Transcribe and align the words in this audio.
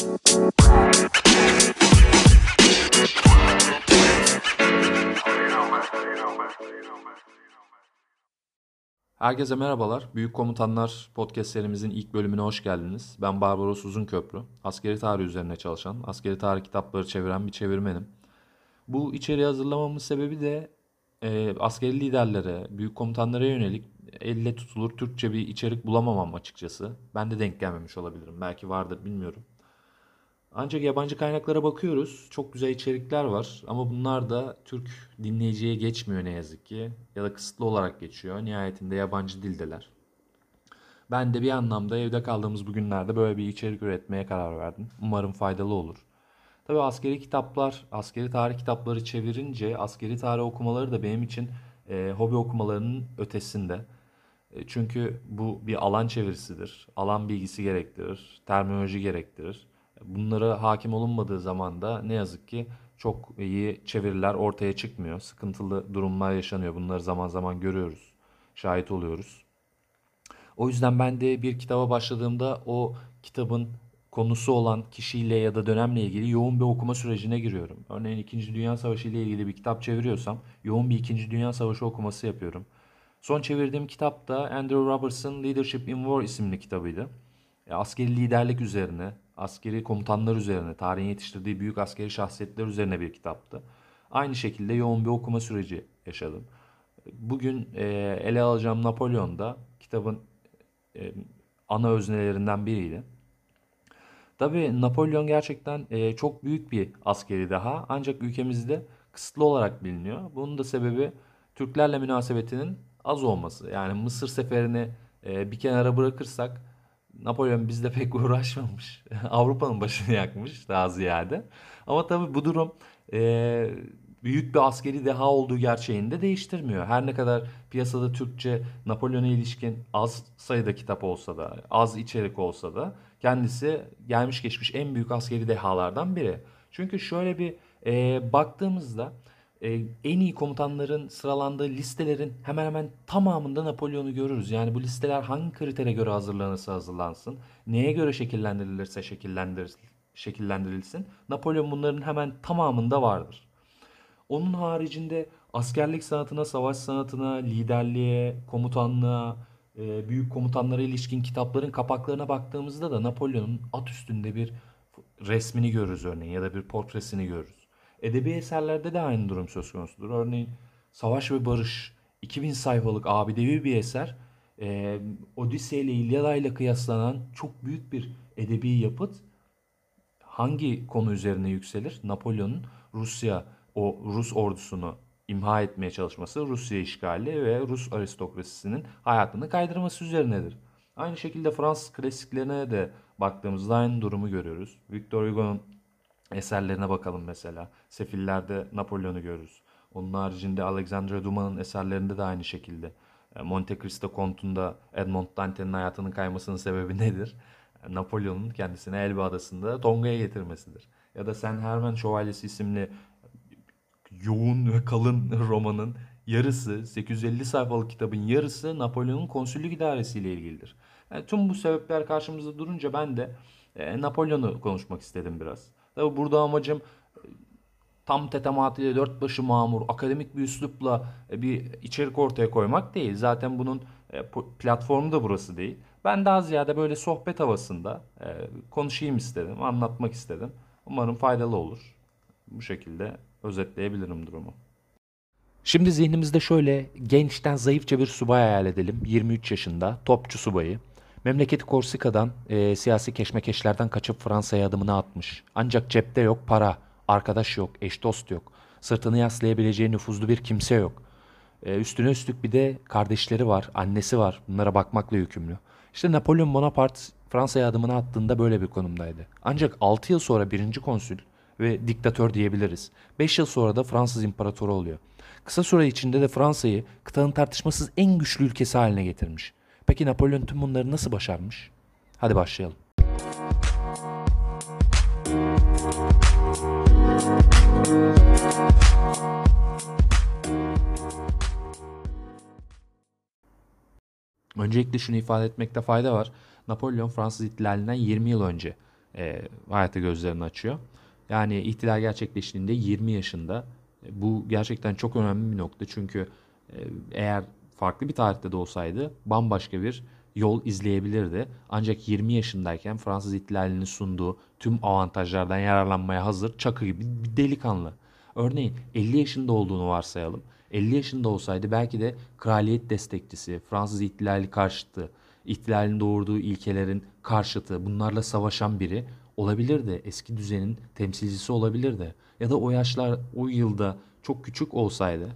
Herkese 0.00 0.14
merhabalar. 9.54 10.08
Büyük 10.14 10.34
Komutanlar 10.34 11.10
podcast 11.14 11.50
serimizin 11.50 11.90
ilk 11.90 12.14
bölümüne 12.14 12.40
hoş 12.40 12.62
geldiniz. 12.62 13.16
Ben 13.20 13.40
Barbaros 13.40 13.84
Uzunköprü. 13.84 14.42
Askeri 14.64 14.98
tarih 14.98 15.24
üzerine 15.24 15.56
çalışan, 15.56 16.02
askeri 16.06 16.38
tarih 16.38 16.64
kitapları 16.64 17.06
çeviren 17.06 17.46
bir 17.46 17.52
çevirmenim. 17.52 18.08
Bu 18.88 19.14
içeriği 19.14 19.46
hazırlamamın 19.46 19.98
sebebi 19.98 20.40
de 20.40 20.70
e, 21.22 21.54
askeri 21.58 22.00
liderlere, 22.00 22.66
büyük 22.70 22.94
komutanlara 22.94 23.46
yönelik 23.46 23.84
elle 24.20 24.54
tutulur 24.54 24.90
Türkçe 24.90 25.32
bir 25.32 25.48
içerik 25.48 25.86
bulamamam 25.86 26.34
açıkçası. 26.34 26.96
Ben 27.14 27.30
de 27.30 27.40
denk 27.40 27.60
gelmemiş 27.60 27.98
olabilirim. 27.98 28.40
Belki 28.40 28.68
vardır 28.68 29.04
bilmiyorum. 29.04 29.44
Ancak 30.54 30.82
yabancı 30.82 31.16
kaynaklara 31.16 31.62
bakıyoruz. 31.62 32.26
Çok 32.30 32.52
güzel 32.52 32.70
içerikler 32.70 33.24
var 33.24 33.62
ama 33.66 33.90
bunlar 33.90 34.30
da 34.30 34.56
Türk 34.64 34.88
dinleyiciye 35.22 35.74
geçmiyor 35.74 36.24
ne 36.24 36.30
yazık 36.30 36.66
ki. 36.66 36.90
Ya 37.16 37.24
da 37.24 37.32
kısıtlı 37.32 37.64
olarak 37.64 38.00
geçiyor. 38.00 38.44
Nihayetinde 38.44 38.94
yabancı 38.94 39.42
dildeler. 39.42 39.90
Ben 41.10 41.34
de 41.34 41.42
bir 41.42 41.50
anlamda 41.50 41.98
evde 41.98 42.22
kaldığımız 42.22 42.66
bu 42.66 42.72
günlerde 42.72 43.16
böyle 43.16 43.36
bir 43.36 43.48
içerik 43.48 43.82
üretmeye 43.82 44.26
karar 44.26 44.58
verdim. 44.58 44.88
Umarım 45.02 45.32
faydalı 45.32 45.74
olur. 45.74 45.96
Tabii 46.64 46.80
askeri 46.80 47.20
kitaplar, 47.20 47.84
askeri 47.92 48.30
tarih 48.30 48.58
kitapları 48.58 49.04
çevirince 49.04 49.78
askeri 49.78 50.16
tarih 50.16 50.42
okumaları 50.42 50.92
da 50.92 51.02
benim 51.02 51.22
için 51.22 51.50
e, 51.88 52.14
hobi 52.16 52.36
okumalarının 52.36 53.06
ötesinde. 53.18 53.84
E, 54.52 54.66
çünkü 54.66 55.20
bu 55.28 55.60
bir 55.66 55.86
alan 55.86 56.06
çevirisidir. 56.06 56.88
Alan 56.96 57.28
bilgisi 57.28 57.62
gerektirir, 57.62 58.42
terminoloji 58.46 59.00
gerektirir. 59.00 59.69
Bunlara 60.04 60.62
hakim 60.62 60.94
olunmadığı 60.94 61.40
zaman 61.40 61.82
da 61.82 62.02
ne 62.02 62.14
yazık 62.14 62.48
ki 62.48 62.66
çok 62.98 63.32
iyi 63.38 63.80
çeviriler 63.84 64.34
ortaya 64.34 64.76
çıkmıyor. 64.76 65.20
Sıkıntılı 65.20 65.94
durumlar 65.94 66.32
yaşanıyor. 66.32 66.74
Bunları 66.74 67.00
zaman 67.00 67.28
zaman 67.28 67.60
görüyoruz, 67.60 68.12
şahit 68.54 68.90
oluyoruz. 68.90 69.44
O 70.56 70.68
yüzden 70.68 70.98
ben 70.98 71.20
de 71.20 71.42
bir 71.42 71.58
kitaba 71.58 71.90
başladığımda 71.90 72.62
o 72.66 72.94
kitabın 73.22 73.68
konusu 74.10 74.52
olan 74.52 74.84
kişiyle 74.90 75.36
ya 75.36 75.54
da 75.54 75.66
dönemle 75.66 76.02
ilgili 76.02 76.30
yoğun 76.30 76.60
bir 76.60 76.64
okuma 76.64 76.94
sürecine 76.94 77.40
giriyorum. 77.40 77.84
Örneğin 77.88 78.18
2. 78.18 78.54
Dünya 78.54 78.76
Savaşı 78.76 79.08
ile 79.08 79.22
ilgili 79.22 79.46
bir 79.46 79.52
kitap 79.52 79.82
çeviriyorsam 79.82 80.38
yoğun 80.64 80.90
bir 80.90 80.98
2. 80.98 81.30
Dünya 81.30 81.52
Savaşı 81.52 81.86
okuması 81.86 82.26
yapıyorum. 82.26 82.66
Son 83.20 83.42
çevirdiğim 83.42 83.86
kitap 83.86 84.28
da 84.28 84.50
Andrew 84.50 84.76
Roberts'ın 84.76 85.44
Leadership 85.44 85.88
in 85.88 86.04
War 86.04 86.22
isimli 86.22 86.58
kitabıydı. 86.58 87.08
Askeri 87.74 88.16
liderlik 88.16 88.60
üzerine, 88.60 89.12
askeri 89.36 89.82
komutanlar 89.82 90.36
üzerine, 90.36 90.74
tarihin 90.74 91.08
yetiştirdiği 91.08 91.60
büyük 91.60 91.78
askeri 91.78 92.10
şahsiyetler 92.10 92.66
üzerine 92.66 93.00
bir 93.00 93.12
kitaptı. 93.12 93.62
Aynı 94.10 94.34
şekilde 94.34 94.74
yoğun 94.74 95.04
bir 95.04 95.10
okuma 95.10 95.40
süreci 95.40 95.84
yaşadım. 96.06 96.44
Bugün 97.12 97.68
e, 97.74 97.84
ele 98.22 98.42
alacağım 98.42 98.82
Napolyon 98.82 99.38
da 99.38 99.56
kitabın 99.80 100.20
e, 100.96 101.12
ana 101.68 101.90
öznelerinden 101.90 102.66
biriydi. 102.66 103.02
Tabii 104.38 104.80
Napolyon 104.80 105.26
gerçekten 105.26 105.86
e, 105.90 106.16
çok 106.16 106.44
büyük 106.44 106.72
bir 106.72 106.92
askeri 107.04 107.50
daha 107.50 107.86
ancak 107.88 108.22
ülkemizde 108.22 108.86
kısıtlı 109.12 109.44
olarak 109.44 109.84
biliniyor. 109.84 110.30
Bunun 110.34 110.58
da 110.58 110.64
sebebi 110.64 111.12
Türklerle 111.54 111.98
münasebetinin 111.98 112.78
az 113.04 113.24
olması. 113.24 113.70
Yani 113.70 114.02
Mısır 114.02 114.28
seferini 114.28 114.88
e, 115.26 115.50
bir 115.50 115.58
kenara 115.58 115.96
bırakırsak 115.96 116.60
Napolyon 117.22 117.68
bizde 117.68 117.92
pek 117.92 118.14
uğraşmamış. 118.14 119.04
Avrupa'nın 119.30 119.80
başını 119.80 120.14
yakmış 120.14 120.68
daha 120.68 120.88
ziyade. 120.88 121.44
Ama 121.86 122.06
tabii 122.06 122.34
bu 122.34 122.44
durum 122.44 122.72
e, 123.12 123.70
büyük 124.24 124.54
bir 124.54 124.68
askeri 124.68 125.04
deha 125.04 125.30
olduğu 125.30 125.58
gerçeğini 125.58 126.10
de 126.10 126.22
değiştirmiyor. 126.22 126.86
Her 126.86 127.06
ne 127.06 127.14
kadar 127.14 127.42
piyasada 127.70 128.12
Türkçe 128.12 128.62
Napolyon'a 128.86 129.26
ilişkin 129.26 129.78
az 129.92 130.24
sayıda 130.36 130.74
kitap 130.74 131.04
olsa 131.04 131.36
da, 131.36 131.56
az 131.70 131.96
içerik 131.96 132.38
olsa 132.38 132.74
da 132.74 132.94
kendisi 133.20 133.80
gelmiş 134.08 134.42
geçmiş 134.42 134.74
en 134.74 134.94
büyük 134.94 135.10
askeri 135.10 135.48
dehalardan 135.48 136.16
biri. 136.16 136.40
Çünkü 136.70 136.98
şöyle 136.98 137.38
bir 137.38 137.54
e, 137.86 138.22
baktığımızda 138.32 139.12
e, 139.62 139.82
en 140.04 140.20
iyi 140.20 140.34
komutanların 140.34 141.08
sıralandığı 141.08 141.68
listelerin 141.68 142.34
hemen 142.42 142.66
hemen 142.66 142.90
tamamında 143.06 143.64
Napolyon'u 143.64 144.14
görürüz. 144.14 144.50
Yani 144.50 144.74
bu 144.74 144.82
listeler 144.82 145.22
hangi 145.22 145.52
kritere 145.52 145.92
göre 145.92 146.10
hazırlanırsa 146.10 146.72
hazırlansın, 146.74 147.38
neye 147.66 147.92
göre 147.92 148.12
şekillendirilirse 148.12 149.02
şekillendir, 149.02 149.72
şekillendirilsin. 150.14 151.06
Napolyon 151.28 151.70
bunların 151.70 152.02
hemen 152.02 152.32
tamamında 152.42 153.02
vardır. 153.02 153.48
Onun 154.28 154.52
haricinde 154.52 155.28
askerlik 155.52 156.04
sanatına, 156.04 156.44
savaş 156.44 156.76
sanatına, 156.76 157.34
liderliğe, 157.34 158.36
komutanlığa, 158.46 159.36
e, 159.78 160.08
büyük 160.08 160.32
komutanlara 160.32 160.82
ilişkin 160.82 161.22
kitapların 161.22 161.70
kapaklarına 161.70 162.28
baktığımızda 162.28 162.90
da 162.90 163.02
Napolyon'un 163.02 163.62
at 163.72 163.90
üstünde 163.90 164.34
bir 164.34 164.52
resmini 165.20 165.70
görürüz 165.70 166.04
örneğin 166.04 166.32
ya 166.32 166.42
da 166.42 166.54
bir 166.54 166.62
portresini 166.62 167.26
görürüz. 167.26 167.59
Edebi 168.02 168.30
eserlerde 168.30 168.94
de 168.94 169.00
aynı 169.00 169.28
durum 169.28 169.48
söz 169.48 169.72
konusudur. 169.72 170.10
Örneğin 170.10 170.48
Savaş 170.92 171.30
ve 171.30 171.44
Barış 171.44 171.92
2000 172.22 172.52
sayfalık 172.52 173.04
abidevi 173.06 173.64
bir 173.64 173.76
eser. 173.76 174.16
E, 174.60 174.98
Odise 175.36 175.80
ile 175.80 175.92
İlyada 175.92 176.36
ile 176.36 176.54
kıyaslanan 176.54 177.22
çok 177.34 177.64
büyük 177.64 177.92
bir 177.92 178.12
edebi 178.36 178.68
yapıt. 178.68 179.14
Hangi 180.22 180.86
konu 180.86 181.12
üzerine 181.12 181.50
yükselir? 181.50 182.00
Napolyon'un 182.04 182.66
Rusya 182.94 183.44
o 183.74 184.00
Rus 184.04 184.36
ordusunu 184.36 184.94
imha 185.28 185.62
etmeye 185.62 185.90
çalışması, 185.90 186.40
Rusya 186.40 186.78
işgali 186.78 187.44
ve 187.44 187.60
Rus 187.60 187.92
aristokrasisinin 187.92 188.84
hayatını 189.02 189.48
kaydırması 189.48 190.04
üzerinedir. 190.04 190.56
Aynı 190.96 191.16
şekilde 191.16 191.50
Fransız 191.50 191.92
klasiklerine 191.92 192.70
de 192.70 192.90
baktığımızda 193.18 193.76
aynı 193.76 194.00
durumu 194.00 194.30
görüyoruz. 194.30 194.78
Victor 194.90 195.28
Hugo'nun 195.28 195.62
eserlerine 196.32 196.88
bakalım 196.88 197.24
mesela. 197.24 197.70
Sefiller'de 197.88 198.66
Napolyon'u 198.72 199.22
görürüz. 199.22 199.62
Onun 199.94 200.14
haricinde 200.14 200.62
Alexandre 200.62 201.24
Dumas'ın 201.24 201.56
eserlerinde 201.56 202.16
de 202.16 202.22
aynı 202.22 202.44
şekilde. 202.44 202.92
E, 203.36 203.42
Monte 203.42 203.78
Cristo 203.78 204.12
Kontu'nda 204.12 204.78
Edmond 204.92 205.26
Dante'nin 205.36 205.72
hayatının 205.72 206.10
kaymasının 206.10 206.56
sebebi 206.56 206.98
nedir? 206.98 207.36
E, 207.86 207.94
Napolyon'un 207.94 208.50
kendisini 208.50 208.96
Elba 208.96 209.24
Adası'nda 209.24 209.80
Tonga'ya 209.80 210.18
getirmesidir. 210.18 210.88
Ya 211.14 211.26
da 211.26 211.34
Sen 211.34 211.58
Herman 211.58 211.94
Şövalyesi 211.94 212.46
isimli 212.46 212.90
yoğun 214.10 214.72
ve 214.72 214.84
kalın 214.84 215.30
romanın 215.48 215.96
yarısı, 216.26 216.86
850 216.86 217.44
sayfalık 217.44 217.90
kitabın 217.90 218.22
yarısı 218.22 218.78
Napolyon'un 218.78 219.26
konsüllük 219.26 219.72
idaresiyle 219.72 220.32
ilgilidir. 220.32 220.76
Yani 221.10 221.26
tüm 221.26 221.48
bu 221.48 221.54
sebepler 221.54 222.06
karşımızda 222.06 222.58
durunca 222.58 222.92
ben 222.92 223.16
de 223.16 223.36
e, 223.76 224.00
Napolyon'u 224.00 224.60
konuşmak 224.60 225.02
istedim 225.02 225.40
biraz. 225.40 225.70
Tabi 226.00 226.16
burada 226.16 226.40
amacım 226.40 226.82
e, 227.16 227.20
tam 228.06 228.30
tetematıyla 228.30 228.96
dört 228.96 229.20
başı 229.20 229.42
mamur, 229.42 229.82
akademik 229.88 230.36
bir 230.36 230.42
üslupla 230.42 231.04
e, 231.30 231.42
bir 231.42 231.82
içerik 231.82 232.18
ortaya 232.18 232.50
koymak 232.50 232.94
değil. 232.94 233.14
Zaten 233.16 233.58
bunun 233.58 233.82
e, 234.12 234.22
platformu 234.58 235.12
da 235.12 235.22
burası 235.22 235.56
değil. 235.56 235.76
Ben 236.04 236.24
daha 236.24 236.42
ziyade 236.42 236.76
böyle 236.76 236.96
sohbet 236.96 237.40
havasında 237.40 238.02
konuşayım 238.70 239.16
istedim, 239.16 239.62
anlatmak 239.62 240.12
istedim. 240.12 240.52
Umarım 240.86 241.14
faydalı 241.14 241.56
olur. 241.56 241.96
Bu 242.50 242.62
şekilde 242.62 243.16
özetleyebilirim 243.42 244.26
durumu. 244.26 244.52
Şimdi 245.64 245.92
zihnimizde 245.92 246.40
şöyle 246.40 246.90
gençten 247.02 247.56
zayıfça 247.56 247.98
bir 247.98 248.06
subay 248.06 248.42
hayal 248.42 248.66
edelim. 248.66 249.02
23 249.06 249.50
yaşında, 249.50 249.98
topçu 250.04 250.38
subayı. 250.38 250.78
Memleketi 251.24 251.64
Korsika'dan, 251.64 252.30
e, 252.48 252.76
siyasi 252.76 253.14
keşmekeşlerden 253.14 253.88
kaçıp 253.88 254.20
Fransa'ya 254.20 254.66
adımını 254.66 254.96
atmış. 254.96 255.44
Ancak 255.54 255.90
cepte 255.90 256.20
yok 256.20 256.38
para, 256.46 256.78
arkadaş 257.08 257.56
yok, 257.56 257.70
eş 257.80 258.02
dost 258.02 258.30
yok. 258.30 258.52
Sırtını 258.80 259.18
yaslayabileceği 259.18 259.92
nüfuzlu 259.92 260.28
bir 260.28 260.36
kimse 260.36 260.74
yok. 260.74 261.02
E, 261.62 261.76
üstüne 261.76 262.10
üstlük 262.10 262.44
bir 262.44 262.52
de 262.52 262.78
kardeşleri 262.84 263.46
var, 263.46 263.70
annesi 263.74 264.18
var. 264.18 264.40
Bunlara 264.48 264.74
bakmakla 264.74 265.16
yükümlü. 265.16 265.58
İşte 265.94 266.12
Napolyon 266.12 266.54
Bonaparte 266.54 267.00
Fransa'ya 267.28 267.68
adımını 267.68 267.96
attığında 267.96 268.38
böyle 268.38 268.62
bir 268.62 268.66
konumdaydı. 268.66 269.26
Ancak 269.42 269.76
6 269.80 270.12
yıl 270.12 270.18
sonra 270.18 270.50
birinci 270.50 270.80
konsül 270.80 271.18
ve 271.60 271.88
diktatör 271.88 272.34
diyebiliriz. 272.34 272.90
5 273.18 273.38
yıl 273.38 273.46
sonra 273.46 273.76
da 273.76 273.82
Fransız 273.82 274.24
imparatoru 274.24 274.74
oluyor. 274.74 274.98
Kısa 275.44 275.62
süre 275.62 275.86
içinde 275.86 276.20
de 276.20 276.28
Fransa'yı 276.28 276.84
kıtanın 277.04 277.32
tartışmasız 277.32 277.90
en 277.96 278.18
güçlü 278.18 278.44
ülkesi 278.44 278.78
haline 278.78 279.04
getirmiş. 279.04 279.52
Peki 279.90 280.06
Napolyon 280.06 280.46
tüm 280.46 280.62
bunları 280.62 280.90
nasıl 280.90 281.12
başarmış? 281.12 281.70
Hadi 282.18 282.34
başlayalım. 282.34 282.76
Öncelikle 294.56 294.98
şunu 294.98 295.16
ifade 295.16 295.44
etmekte 295.44 295.80
fayda 295.80 296.12
var. 296.12 296.32
Napolyon 296.68 297.08
Fransız 297.08 297.46
ihtilalinden 297.46 297.92
20 297.92 298.30
yıl 298.30 298.42
önce 298.42 298.76
e, 299.16 299.42
hayata 299.70 300.00
gözlerini 300.00 300.44
açıyor. 300.44 300.78
Yani 301.28 301.60
ihtilal 301.60 302.00
gerçekleştiğinde 302.00 302.72
20 302.72 303.12
yaşında. 303.12 303.64
E, 304.06 304.20
bu 304.20 304.44
gerçekten 304.48 304.94
çok 304.94 305.16
önemli 305.16 305.52
bir 305.52 305.58
nokta 305.58 305.86
çünkü 305.86 306.28
e, 306.72 306.76
eğer 307.12 307.44
farklı 307.80 308.08
bir 308.08 308.14
tarihte 308.14 308.52
de 308.52 308.56
olsaydı 308.56 309.14
bambaşka 309.26 309.82
bir 309.82 310.04
yol 310.36 310.60
izleyebilirdi. 310.64 311.48
Ancak 311.68 312.08
20 312.08 312.32
yaşındayken 312.32 312.96
Fransız 312.96 313.34
ihtilalinin 313.34 313.84
sunduğu 313.84 314.36
tüm 314.58 314.78
avantajlardan 314.82 315.58
yararlanmaya 315.58 316.26
hazır 316.26 316.58
çakı 316.58 316.84
gibi 316.84 317.00
bir 317.24 317.36
delikanlı. 317.36 317.92
Örneğin 318.34 318.74
50 318.94 319.18
yaşında 319.18 319.52
olduğunu 319.52 319.88
varsayalım. 319.88 320.42
50 320.70 320.96
yaşında 320.96 321.28
olsaydı 321.28 321.70
belki 321.70 322.00
de 322.00 322.14
kraliyet 322.38 322.90
destekçisi, 322.90 323.60
Fransız 323.70 324.00
ihtilali 324.02 324.50
karşıtı, 324.50 325.10
ihtilalin 325.44 326.00
doğurduğu 326.00 326.38
ilkelerin 326.38 327.04
karşıtı, 327.22 327.86
bunlarla 327.86 328.22
savaşan 328.22 328.80
biri 328.80 329.04
olabilirdi. 329.36 330.02
Eski 330.04 330.36
düzenin 330.36 330.78
temsilcisi 330.94 331.52
olabilirdi. 331.52 332.14
Ya 332.40 332.50
da 332.50 332.56
o 332.56 332.70
yaşlar, 332.70 333.20
o 333.36 333.48
yılda 333.48 333.96
çok 334.22 334.44
küçük 334.44 334.74
olsaydı, 334.74 335.28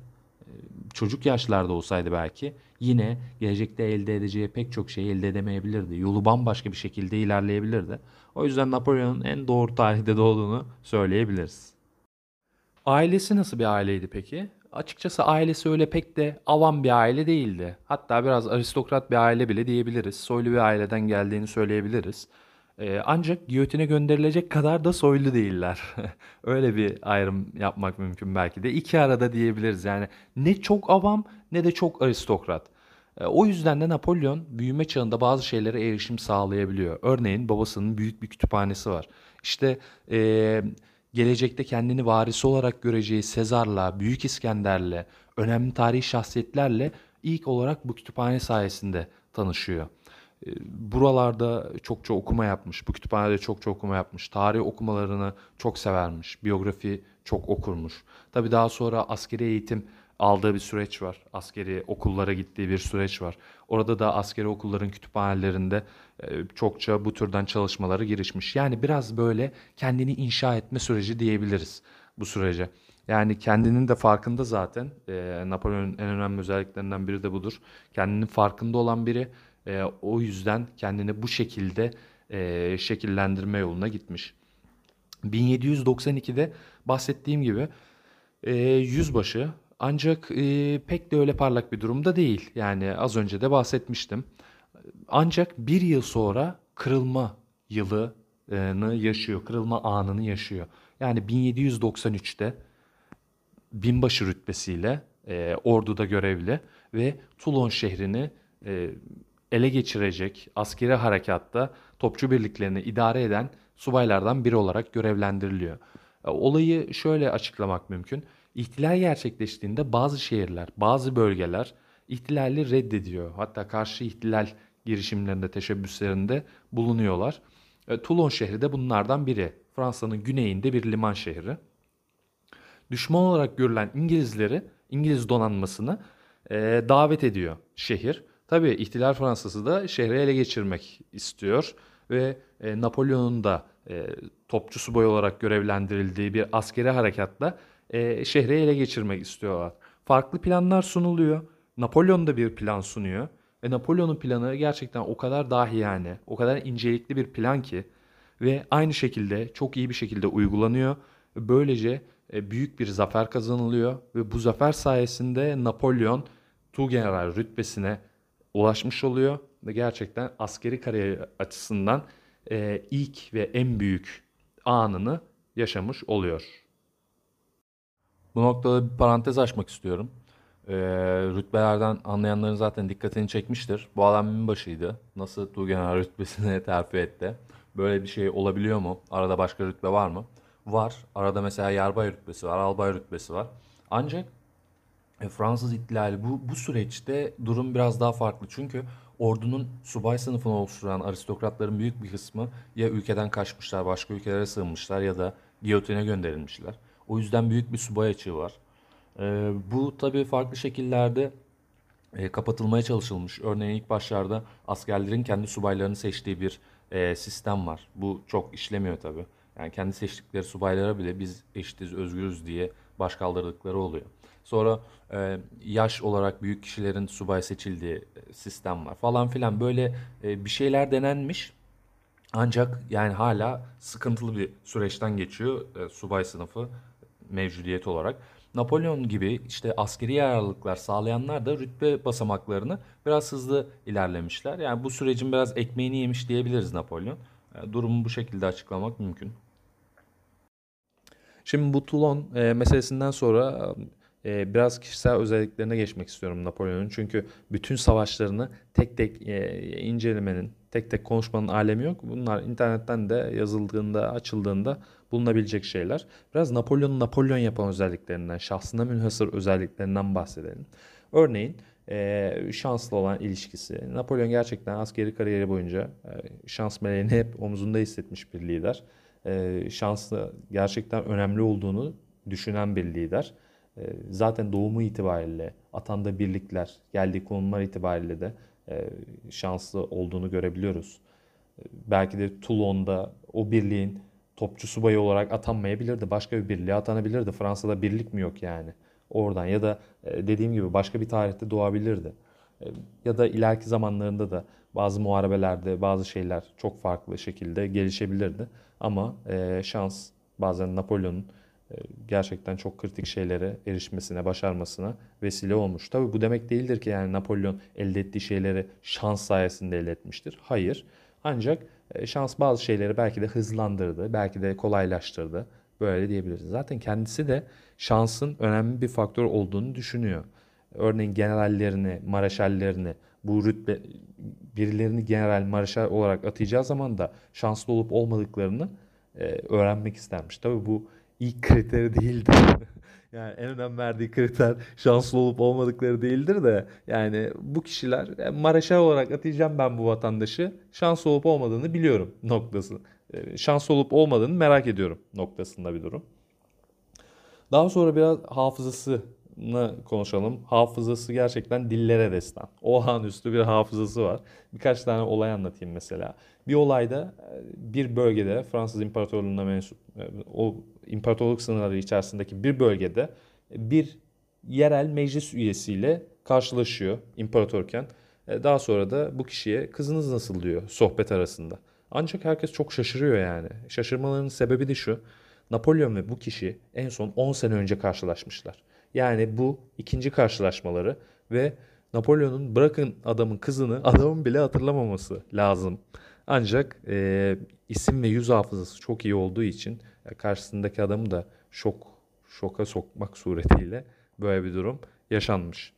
çocuk 0.95 1.27
yaşlarda 1.27 1.73
olsaydı 1.73 2.13
belki 2.13 2.55
yine 2.81 3.19
gelecekte 3.41 3.85
elde 3.85 4.17
edeceği 4.17 4.49
pek 4.49 4.73
çok 4.73 4.91
şeyi 4.91 5.11
elde 5.11 5.29
edemeyebilirdi. 5.29 5.99
Yolu 5.99 6.25
bambaşka 6.25 6.73
bir 6.73 6.77
şekilde 6.77 7.19
ilerleyebilirdi. 7.19 7.99
O 8.35 8.45
yüzden 8.45 8.71
Napolyon'un 8.71 9.25
en 9.25 9.49
doğru 9.49 9.75
tarihte 9.75 10.17
doğduğunu 10.17 10.67
söyleyebiliriz. 10.83 11.75
Ailesi 12.87 13.37
nasıl 13.37 13.59
bir 13.59 13.75
aileydi 13.75 14.07
peki? 14.07 14.51
Açıkçası 14.73 15.25
ailesi 15.25 15.69
öyle 15.69 15.91
pek 15.91 16.17
de 16.17 16.41
avam 16.47 16.85
bir 16.85 16.99
aile 16.99 17.27
değildi. 17.27 17.77
Hatta 17.85 18.25
biraz 18.25 18.47
aristokrat 18.49 19.11
bir 19.11 19.17
aile 19.17 19.49
bile 19.49 19.67
diyebiliriz. 19.67 20.17
Soylu 20.17 20.51
bir 20.51 20.57
aileden 20.57 21.01
geldiğini 21.01 21.47
söyleyebiliriz. 21.47 22.29
Ee, 22.79 23.01
ancak 23.05 23.49
giyotine 23.49 23.87
gönderilecek 23.87 24.51
kadar 24.51 24.85
da 24.85 24.93
soylu 24.93 25.35
değiller. 25.35 25.83
öyle 26.45 26.77
bir 26.77 26.99
ayrım 27.03 27.47
yapmak 27.59 27.99
mümkün 27.99 28.35
belki 28.35 28.63
de. 28.63 28.73
İki 28.73 29.01
arada 29.01 29.33
diyebiliriz 29.33 29.85
yani. 29.85 30.09
Ne 30.37 30.55
çok 30.55 30.91
avam 30.91 31.25
ne 31.53 31.65
de 31.65 31.73
çok 31.73 32.03
aristokrat. 32.03 32.67
Ee, 33.21 33.25
o 33.25 33.47
yüzden 33.47 33.81
de 33.81 33.89
Napolyon 33.89 34.45
büyüme 34.49 34.85
çağında 34.85 35.21
bazı 35.21 35.47
şeylere 35.47 35.89
erişim 35.89 36.19
sağlayabiliyor. 36.19 36.99
Örneğin 37.03 37.49
babasının 37.49 37.99
büyük 37.99 38.23
bir 38.23 38.27
kütüphanesi 38.27 38.91
var. 38.91 39.09
İşte... 39.43 39.79
Ee, 40.11 40.63
gelecekte 41.15 41.65
kendini 41.65 42.07
varisi 42.07 42.47
olarak 42.47 42.83
göreceği 42.83 43.23
Sezar'la, 43.23 44.01
Büyük 44.01 44.25
İskender'le, 44.25 45.07
önemli 45.37 45.75
tarihi 45.75 46.03
şahsiyetlerle 46.03 46.93
ilk 47.23 47.49
olarak 47.49 47.89
bu 47.89 47.95
kütüphane 47.95 48.41
sayesinde 48.41 49.09
tanışıyor. 49.33 49.87
Ee, 50.47 50.51
buralarda 50.93 51.73
çokça 51.83 52.15
okuma 52.15 52.45
yapmış, 52.45 52.89
bu 52.89 52.93
kütüphanede 52.93 53.39
çokça 53.39 53.71
okuma 53.71 53.97
yapmış, 53.97 54.29
tarih 54.29 54.61
okumalarını 54.61 55.33
çok 55.59 55.79
severmiş, 55.79 56.45
biyografi 56.45 57.05
çok 57.25 57.49
okurmuş. 57.49 58.05
Tabii 58.33 58.51
daha 58.51 58.69
sonra 58.69 59.03
askeri 59.03 59.45
eğitim 59.45 59.87
aldığı 60.19 60.55
bir 60.55 60.59
süreç 60.59 61.03
var. 61.03 61.23
Askeri 61.33 61.85
okullara 61.87 62.33
gittiği 62.33 62.69
bir 62.69 62.79
süreç 62.79 63.23
var. 63.23 63.37
Orada 63.69 63.99
da 63.99 64.15
askeri 64.15 64.49
okulların 64.49 64.91
kütüphanelerinde 64.91 65.83
e, 66.23 66.27
çokça 66.55 67.05
bu 67.05 67.13
türden 67.13 67.45
çalışmaları 67.45 68.05
girişmiş. 68.05 68.57
Yani 68.57 68.83
biraz 68.83 69.17
böyle 69.17 69.53
kendini 69.77 70.15
inşa 70.15 70.57
etme 70.57 70.79
süreci 70.79 71.19
diyebiliriz 71.19 71.83
bu 72.19 72.27
sürece. 72.27 72.71
Yani 73.09 73.39
kendinin 73.39 73.89
de 73.89 73.95
farkında 73.95 74.45
zaten. 74.45 74.91
E, 75.09 75.43
Napolyon'un 75.47 75.93
en 75.99 76.07
önemli 76.07 76.41
özelliklerinden 76.41 77.09
biri 77.09 77.23
de 77.23 77.33
budur. 77.33 77.61
Kendinin 77.95 78.27
farkında 78.27 78.79
olan 78.79 79.07
biri. 79.07 79.29
E, 79.67 79.83
o 80.03 80.21
yüzden 80.21 80.67
kendini 80.77 81.23
bu 81.23 81.29
şekilde 81.29 81.91
e, 82.31 82.79
şekillendirme 82.79 83.59
yoluna 83.59 83.89
gitmiş. 83.89 84.35
1792'de 85.25 86.53
bahsettiğim 86.87 87.43
gibi 87.43 87.69
e, 88.43 88.55
yüzbaşı 88.67 89.51
ancak 89.79 90.31
e, 90.31 90.81
pek 90.87 91.11
de 91.11 91.17
öyle 91.19 91.37
parlak 91.37 91.73
bir 91.73 91.81
durumda 91.81 92.17
değil. 92.17 92.51
Yani 92.55 92.97
az 92.97 93.17
önce 93.17 93.41
de 93.41 93.51
bahsetmiştim. 93.51 94.25
Ancak 95.09 95.59
bir 95.59 95.81
yıl 95.81 96.03
sonra 96.03 96.59
kırılma 96.75 97.37
yılını 97.71 98.95
yaşıyor. 98.95 99.45
Kırılma 99.45 99.83
anını 99.83 100.23
yaşıyor. 100.23 100.67
Yani 101.01 101.21
1793'te 101.21 102.55
binbaşı 103.73 104.27
rütbesiyle 104.27 105.03
e, 105.29 105.57
orduda 105.65 106.05
görevli 106.05 106.61
ve 106.95 107.15
Toulon 107.39 107.69
şehrini 107.69 108.31
e, 108.67 108.91
ele 109.55 109.69
geçirecek 109.69 110.49
askeri 110.57 110.95
harekatta 110.95 111.75
topçu 111.99 112.31
birliklerini 112.31 112.83
idare 112.83 113.23
eden 113.23 113.51
subaylardan 113.77 114.45
biri 114.45 114.57
olarak 114.57 114.93
görevlendiriliyor. 114.93 115.79
E, 116.25 116.31
olayı 116.31 116.95
şöyle 116.95 117.31
açıklamak 117.31 117.91
mümkün. 117.91 118.25
İhtilal 118.55 118.99
gerçekleştiğinde 118.99 119.93
bazı 119.93 120.19
şehirler, 120.19 120.69
bazı 120.77 121.17
bölgeler 121.17 121.75
ihtilali 122.09 122.71
reddediyor. 122.71 123.33
Hatta 123.37 123.69
karşı 123.69 124.05
ihtilal 124.05 124.47
girişimlerinde, 124.85 125.51
teşebbüslerinde 125.51 126.45
bulunuyorlar. 126.73 127.41
E, 127.89 128.03
Toulon 128.03 128.29
şehri 128.29 128.61
de 128.61 128.73
bunlardan 128.73 129.27
biri. 129.27 129.53
Fransa'nın 129.77 130.23
güneyinde 130.23 130.73
bir 130.73 130.93
liman 130.93 131.13
şehri. 131.13 131.57
Düşman 132.91 133.23
olarak 133.23 133.59
görülen 133.59 133.91
İngilizleri, 133.95 134.63
İngiliz 134.91 135.29
donanmasını 135.29 135.99
e, 136.51 136.57
davet 136.89 137.25
ediyor 137.25 137.57
şehir. 137.77 138.25
Tabi 138.55 138.71
ihtilal 138.71 139.15
Fransası 139.15 139.67
da 139.67 139.89
şehri 139.89 140.19
ele 140.19 140.35
geçirmek 140.35 141.01
istiyor 141.13 141.75
ve 142.11 142.37
e, 142.61 142.81
Napolyon'un 142.81 143.45
da 143.45 143.67
e, 143.91 144.07
topçu 144.49 144.79
subay 144.79 145.07
olarak 145.07 145.41
görevlendirildiği 145.41 146.35
bir 146.35 146.47
askeri 146.53 146.91
harekatla 146.91 147.59
e, 147.91 148.25
şehri 148.25 148.55
ele 148.55 148.75
geçirmek 148.75 149.23
istiyorlar. 149.23 149.73
Farklı 150.05 150.41
planlar 150.41 150.83
sunuluyor. 150.83 151.43
Napolyon 151.77 152.27
da 152.27 152.37
bir 152.37 152.55
plan 152.55 152.81
sunuyor. 152.81 153.29
Ve 153.65 153.71
Napolyon'un 153.71 154.17
planı 154.17 154.55
gerçekten 154.55 155.01
o 155.01 155.17
kadar 155.17 155.51
dahi 155.51 155.77
yani, 155.77 156.17
o 156.27 156.37
kadar 156.37 156.57
incelikli 156.57 157.17
bir 157.17 157.27
plan 157.27 157.63
ki 157.63 157.85
ve 158.41 158.65
aynı 158.71 158.95
şekilde 158.95 159.53
çok 159.53 159.77
iyi 159.77 159.89
bir 159.89 159.95
şekilde 159.95 160.27
uygulanıyor. 160.27 160.97
Böylece 161.37 162.03
e, 162.33 162.51
büyük 162.51 162.81
bir 162.81 162.87
zafer 162.87 163.31
kazanılıyor 163.31 163.99
ve 164.15 164.33
bu 164.33 164.39
zafer 164.39 164.73
sayesinde 164.73 165.65
Napolyon 165.65 166.25
Tuğgeneral 166.73 167.37
rütbesine 167.37 167.99
ulaşmış 168.55 169.05
oluyor 169.05 169.39
ve 169.65 169.73
gerçekten 169.73 170.31
askeri 170.39 170.81
kariyer 170.81 171.29
açısından 171.39 172.03
e, 172.51 172.83
ilk 172.91 173.35
ve 173.35 173.43
en 173.55 173.81
büyük 173.81 174.25
anını 174.65 175.21
yaşamış 175.57 176.05
oluyor. 176.05 176.65
Bu 178.35 178.43
noktada 178.43 178.91
bir 178.91 178.97
parantez 178.99 179.39
açmak 179.39 179.69
istiyorum. 179.69 180.11
Ee, 180.69 180.75
rütbelerden 181.37 181.99
anlayanların 182.05 182.55
zaten 182.55 182.89
dikkatini 182.89 183.29
çekmiştir. 183.29 183.89
Bu 183.97 184.05
adam 184.05 184.29
binbaşıydı. 184.29 185.01
Nasıl 185.17 185.53
Tuğgeneral 185.53 185.97
rütbesine 185.97 186.63
terfi 186.65 186.97
etti? 186.97 187.35
Böyle 187.77 188.03
bir 188.03 188.09
şey 188.09 188.31
olabiliyor 188.31 188.79
mu? 188.79 189.01
Arada 189.11 189.39
başka 189.39 189.67
rütbe 189.67 189.89
var 189.89 190.09
mı? 190.09 190.25
Var. 190.67 190.95
Arada 191.15 191.43
mesela 191.43 191.71
yarbay 191.71 192.09
rütbesi 192.13 192.47
var, 192.47 192.59
albay 192.59 192.95
rütbesi 192.95 193.33
var. 193.35 193.47
Ancak 193.91 194.25
e, 194.25 194.29
Fransız 195.29 195.75
ihtilali 195.75 196.25
bu, 196.25 196.49
bu 196.49 196.57
süreçte 196.57 197.35
durum 197.45 197.75
biraz 197.75 198.01
daha 198.01 198.13
farklı. 198.13 198.47
Çünkü 198.51 198.85
ordunun 199.19 199.69
subay 199.85 200.19
sınıfını 200.19 200.53
oluşturan 200.53 201.01
aristokratların 201.01 201.79
büyük 201.79 202.03
bir 202.03 202.11
kısmı 202.11 202.49
ya 202.77 202.89
ülkeden 202.89 203.31
kaçmışlar, 203.31 203.87
başka 203.87 204.15
ülkelere 204.15 204.47
sığınmışlar 204.47 205.01
ya 205.01 205.19
da 205.19 205.35
giyotine 205.63 206.05
gönderilmişler. 206.05 206.75
O 207.09 207.19
yüzden 207.19 207.51
büyük 207.51 207.73
bir 207.73 207.79
subay 207.79 208.11
açığı 208.11 208.37
var. 208.37 208.53
E, 209.19 209.53
bu 209.73 209.97
tabii 209.97 210.25
farklı 210.25 210.57
şekillerde 210.57 211.33
e, 212.17 212.33
kapatılmaya 212.33 212.83
çalışılmış. 212.83 213.41
Örneğin 213.41 213.81
ilk 213.81 213.91
başlarda 213.91 214.43
askerlerin 214.69 215.23
kendi 215.23 215.47
subaylarını 215.47 215.97
seçtiği 215.97 216.41
bir 216.41 216.61
e, 216.91 217.17
sistem 217.17 217.67
var. 217.67 217.89
Bu 217.95 218.23
çok 218.27 218.55
işlemiyor 218.55 218.97
tabii. 218.97 219.27
Yani 219.59 219.71
kendi 219.71 219.93
seçtikleri 219.93 220.45
subaylara 220.45 220.99
bile 220.99 221.19
biz 221.19 221.45
eşitiz, 221.55 221.95
özgürüz 221.95 222.47
diye 222.47 222.73
baş 222.99 223.17
kaldırdıkları 223.17 223.79
oluyor. 223.79 224.07
Sonra 224.45 224.81
e, 225.13 225.39
yaş 225.65 226.03
olarak 226.03 226.43
büyük 226.43 226.63
kişilerin 226.63 227.07
subay 227.07 227.43
seçildiği 227.43 227.97
e, 227.97 228.33
sistem 228.33 228.87
var 228.87 228.95
falan 228.95 229.29
filan 229.29 229.61
böyle 229.61 229.95
e, 230.25 230.45
bir 230.45 230.51
şeyler 230.51 230.91
denenmiş. 230.91 231.53
Ancak 232.33 232.83
yani 232.91 233.13
hala 233.13 233.67
sıkıntılı 233.79 234.37
bir 234.37 234.51
süreçten 234.65 235.17
geçiyor 235.17 235.61
e, 235.77 235.89
subay 235.89 236.25
sınıfı 236.25 236.69
mevcudiyet 237.31 237.87
olarak. 237.87 238.17
Napolyon 238.55 239.09
gibi 239.09 239.41
işte 239.49 239.75
askeri 239.77 240.13
yararlılıklar 240.13 240.77
sağlayanlar 240.77 241.47
da 241.47 241.59
rütbe 241.59 242.05
basamaklarını 242.05 242.79
biraz 243.07 243.33
hızlı 243.33 243.67
ilerlemişler. 243.87 244.59
Yani 244.59 244.85
bu 244.85 244.91
sürecin 244.91 245.33
biraz 245.33 245.57
ekmeğini 245.57 245.97
yemiş 245.97 246.29
diyebiliriz 246.29 246.73
Napolyon. 246.73 247.19
Yani 247.55 247.73
durumu 247.73 248.05
bu 248.05 248.11
şekilde 248.11 248.47
açıklamak 248.47 249.01
mümkün. 249.01 249.33
Şimdi 251.45 251.75
bu 251.75 251.87
Toulon 251.87 252.27
e, 252.35 252.53
meselesinden 252.53 253.11
sonra 253.11 253.75
e, 254.25 254.55
biraz 254.55 254.81
kişisel 254.81 255.15
özelliklerine 255.15 255.77
geçmek 255.77 256.09
istiyorum 256.09 256.45
Napolyon'un. 256.45 256.89
Çünkü 256.89 257.27
bütün 257.53 257.77
savaşlarını 257.77 258.49
tek 258.75 258.97
tek 258.97 259.29
e, 259.29 259.61
incelemenin, 259.81 260.53
tek 260.71 260.91
tek 260.91 261.05
konuşmanın 261.05 261.49
alemi 261.49 261.85
yok. 261.85 262.01
Bunlar 262.03 262.43
internetten 262.43 263.09
de 263.09 263.33
yazıldığında, 263.37 264.13
açıldığında 264.13 264.79
bulunabilecek 265.13 265.65
şeyler. 265.65 266.07
Biraz 266.35 266.51
Napolyon'u 266.51 267.01
Napolyon 267.01 267.39
yapan 267.39 267.69
özelliklerinden, 267.69 268.39
şahsına 268.39 268.85
münhasır 268.85 269.33
özelliklerinden 269.33 270.15
bahsedelim. 270.15 270.67
Örneğin 271.13 271.57
e, 271.91 272.53
şanslı 272.53 272.97
olan 272.97 273.21
ilişkisi. 273.21 273.95
Napolyon 273.95 274.29
gerçekten 274.29 274.75
askeri 274.75 275.15
kariyeri 275.15 275.49
boyunca 275.49 275.91
e, 276.05 276.11
şans 276.47 276.83
meleğini 276.83 277.11
hep 277.11 277.43
omzunda 277.43 277.79
hissetmiş 277.79 278.35
bir 278.35 278.41
lider. 278.41 278.83
E, 279.27 279.63
şanslı 279.71 280.33
gerçekten 280.53 281.05
önemli 281.05 281.43
olduğunu 281.43 281.95
düşünen 282.31 282.77
bir 282.77 282.85
lider. 282.85 283.35
E, 283.79 283.83
zaten 284.11 284.53
doğumu 284.53 284.83
itibariyle, 284.83 285.55
atanda 285.73 286.19
birlikler, 286.19 286.75
geldiği 286.93 287.25
konumlar 287.25 287.61
itibariyle 287.61 288.21
de 288.21 288.33
e, 288.69 288.91
şanslı 289.31 289.85
olduğunu 289.85 290.31
görebiliyoruz. 290.31 291.01
E, 291.59 291.63
belki 291.87 292.19
de 292.19 292.41
Toulon'da 292.41 293.13
o 293.33 293.51
birliğin 293.51 294.01
topçu 294.37 294.67
subayı 294.67 295.01
olarak 295.01 295.33
atanmayabilirdi. 295.33 296.11
Başka 296.11 296.37
bir 296.37 296.49
birliğe 296.49 296.75
atanabilirdi. 296.75 297.33
Fransa'da 297.33 297.83
birlik 297.83 298.15
mi 298.15 298.21
yok 298.21 298.43
yani? 298.43 298.73
Oradan 299.11 299.47
ya 299.47 299.63
da 299.63 299.79
e, 300.05 300.27
dediğim 300.27 300.53
gibi 300.53 300.73
başka 300.73 301.01
bir 301.01 301.09
tarihte 301.09 301.51
doğabilirdi. 301.51 302.13
E, 302.61 302.67
ya 303.05 303.19
da 303.19 303.27
ileriki 303.27 303.69
zamanlarında 303.69 304.31
da 304.31 304.45
bazı 304.75 305.01
muharebelerde 305.01 305.81
bazı 305.81 306.05
şeyler 306.05 306.45
çok 306.57 306.79
farklı 306.79 307.19
şekilde 307.19 307.67
gelişebilirdi. 307.67 308.49
Ama 308.81 309.15
e, 309.29 309.61
şans 309.65 310.11
bazen 310.39 310.77
Napolyon'un 310.77 311.27
gerçekten 312.09 312.57
çok 312.57 312.79
kritik 312.79 313.07
şeylere 313.07 313.57
erişmesine, 313.67 314.25
başarmasına 314.25 314.97
vesile 315.23 315.55
olmuş. 315.55 315.89
Tabii 315.89 316.13
bu 316.13 316.21
demek 316.21 316.51
değildir 316.51 316.81
ki 316.81 316.91
yani 316.91 317.13
Napolyon 317.13 317.61
elde 317.77 318.01
ettiği 318.01 318.21
şeyleri 318.21 318.67
şans 318.83 319.23
sayesinde 319.23 319.79
elde 319.79 319.91
etmiştir. 319.91 320.39
Hayır. 320.43 320.85
Ancak 321.25 321.63
şans 322.05 322.39
bazı 322.39 322.65
şeyleri 322.65 322.97
belki 322.97 323.23
de 323.23 323.27
hızlandırdı, 323.27 324.13
belki 324.13 324.43
de 324.43 324.57
kolaylaştırdı. 324.57 325.47
Böyle 325.81 326.09
diyebiliriz. 326.09 326.49
Zaten 326.49 326.79
kendisi 326.79 327.29
de 327.29 327.43
şansın 327.79 328.37
önemli 328.39 328.81
bir 328.81 328.89
faktör 328.89 329.25
olduğunu 329.25 329.75
düşünüyor. 329.75 330.25
Örneğin 330.75 331.15
generallerini, 331.15 332.01
mareşallerini, 332.07 332.95
bu 333.25 333.45
rütbe 333.45 333.79
birilerini 334.57 335.05
general, 335.05 335.43
mareşal 335.43 335.91
olarak 335.91 336.25
atayacağı 336.25 336.65
zaman 336.65 336.99
da 336.99 337.13
şanslı 337.33 337.73
olup 337.73 337.93
olmadıklarını 337.93 338.69
e, 339.19 339.25
öğrenmek 339.49 339.97
istermiş. 339.97 340.39
Tabii 340.39 340.67
bu 340.67 340.89
ilk 341.21 341.43
kriteri 341.43 342.01
değildir. 342.01 342.35
yani 343.13 343.33
en 343.33 343.49
önem 343.49 343.79
verdiği 343.79 344.11
kriter 344.11 344.57
şanslı 344.77 345.19
olup 345.19 345.41
olmadıkları 345.41 346.03
değildir 346.03 346.45
de 346.45 346.67
yani 346.87 347.31
bu 347.41 347.63
kişiler 347.63 348.09
yani 348.19 348.41
mareşal 348.41 348.81
olarak 348.81 349.13
atayacağım 349.13 349.59
ben 349.59 349.79
bu 349.79 349.87
vatandaşı 349.87 350.53
şanslı 350.73 351.11
olup 351.11 351.27
olmadığını 351.27 351.75
biliyorum 351.75 352.15
noktası. 352.23 352.79
E, 353.15 353.37
şanslı 353.37 353.75
olup 353.75 353.93
olmadığını 353.93 354.35
merak 354.35 354.67
ediyorum 354.67 354.99
noktasında 355.15 355.75
bir 355.75 355.83
durum. 355.83 356.05
Daha 357.53 357.69
sonra 357.69 357.97
biraz 357.97 358.19
hafızasını 358.29 359.03
konuşalım. 359.85 360.45
Hafızası 360.45 361.13
gerçekten 361.13 361.71
dillere 361.71 362.13
destan. 362.13 362.49
Olağanüstü 362.63 363.33
bir 363.33 363.41
hafızası 363.41 364.03
var. 364.03 364.21
Birkaç 364.53 364.85
tane 364.85 365.03
olay 365.03 365.33
anlatayım 365.33 365.75
mesela. 365.75 366.15
Bir 366.49 366.55
olayda 366.55 367.15
e, 367.19 367.43
bir 367.57 367.97
bölgede 367.97 368.43
Fransız 368.43 368.81
İmparatorluğu'na 368.81 369.45
mensup 369.45 369.79
e, 369.97 370.03
o 370.35 370.57
imparatorluk 370.87 371.43
sınırları 371.43 371.77
içerisindeki 371.77 372.45
bir 372.45 372.61
bölgede 372.61 373.11
bir 373.51 373.99
yerel 374.49 374.87
meclis 374.87 375.35
üyesiyle 375.35 376.03
karşılaşıyor 376.25 376.99
imparatorken. 377.17 377.87
E, 378.29 378.43
daha 378.43 378.59
sonra 378.59 378.91
da 378.91 379.19
bu 379.19 379.25
kişiye 379.25 379.71
kızınız 379.71 380.13
nasıl 380.13 380.43
diyor 380.43 380.69
sohbet 380.69 381.13
arasında. 381.13 381.59
Ancak 381.91 382.25
herkes 382.25 382.53
çok 382.53 382.73
şaşırıyor 382.73 383.19
yani. 383.19 383.49
Şaşırmalarının 383.69 384.29
sebebi 384.29 384.69
de 384.69 384.75
şu. 384.75 385.01
Napolyon 385.51 385.97
ve 385.97 386.09
bu 386.09 386.19
kişi 386.19 386.59
en 386.75 386.89
son 386.89 387.13
10 387.17 387.33
sene 387.33 387.55
önce 387.55 387.79
karşılaşmışlar. 387.79 388.63
Yani 388.95 389.39
bu 389.39 389.59
ikinci 389.79 390.11
karşılaşmaları 390.11 390.97
ve 391.31 391.53
Napolyon'un 391.95 392.57
bırakın 392.57 392.95
adamın 393.05 393.37
kızını 393.37 393.81
adamın 393.85 394.25
bile 394.25 394.39
hatırlamaması 394.39 395.23
lazım. 395.35 395.79
Ancak 396.27 396.77
e, 396.89 397.37
isim 397.69 398.03
ve 398.03 398.09
yüz 398.09 398.29
hafızası 398.29 398.81
çok 398.81 399.05
iyi 399.05 399.15
olduğu 399.15 399.43
için 399.43 399.81
karşısındaki 400.17 400.83
adamı 400.83 401.11
da 401.11 401.27
şok 401.51 401.87
şoka 402.29 402.67
sokmak 402.67 403.17
suretiyle 403.19 403.85
böyle 404.19 404.45
bir 404.45 404.55
durum 404.55 404.79
yaşanmış. 405.11 405.73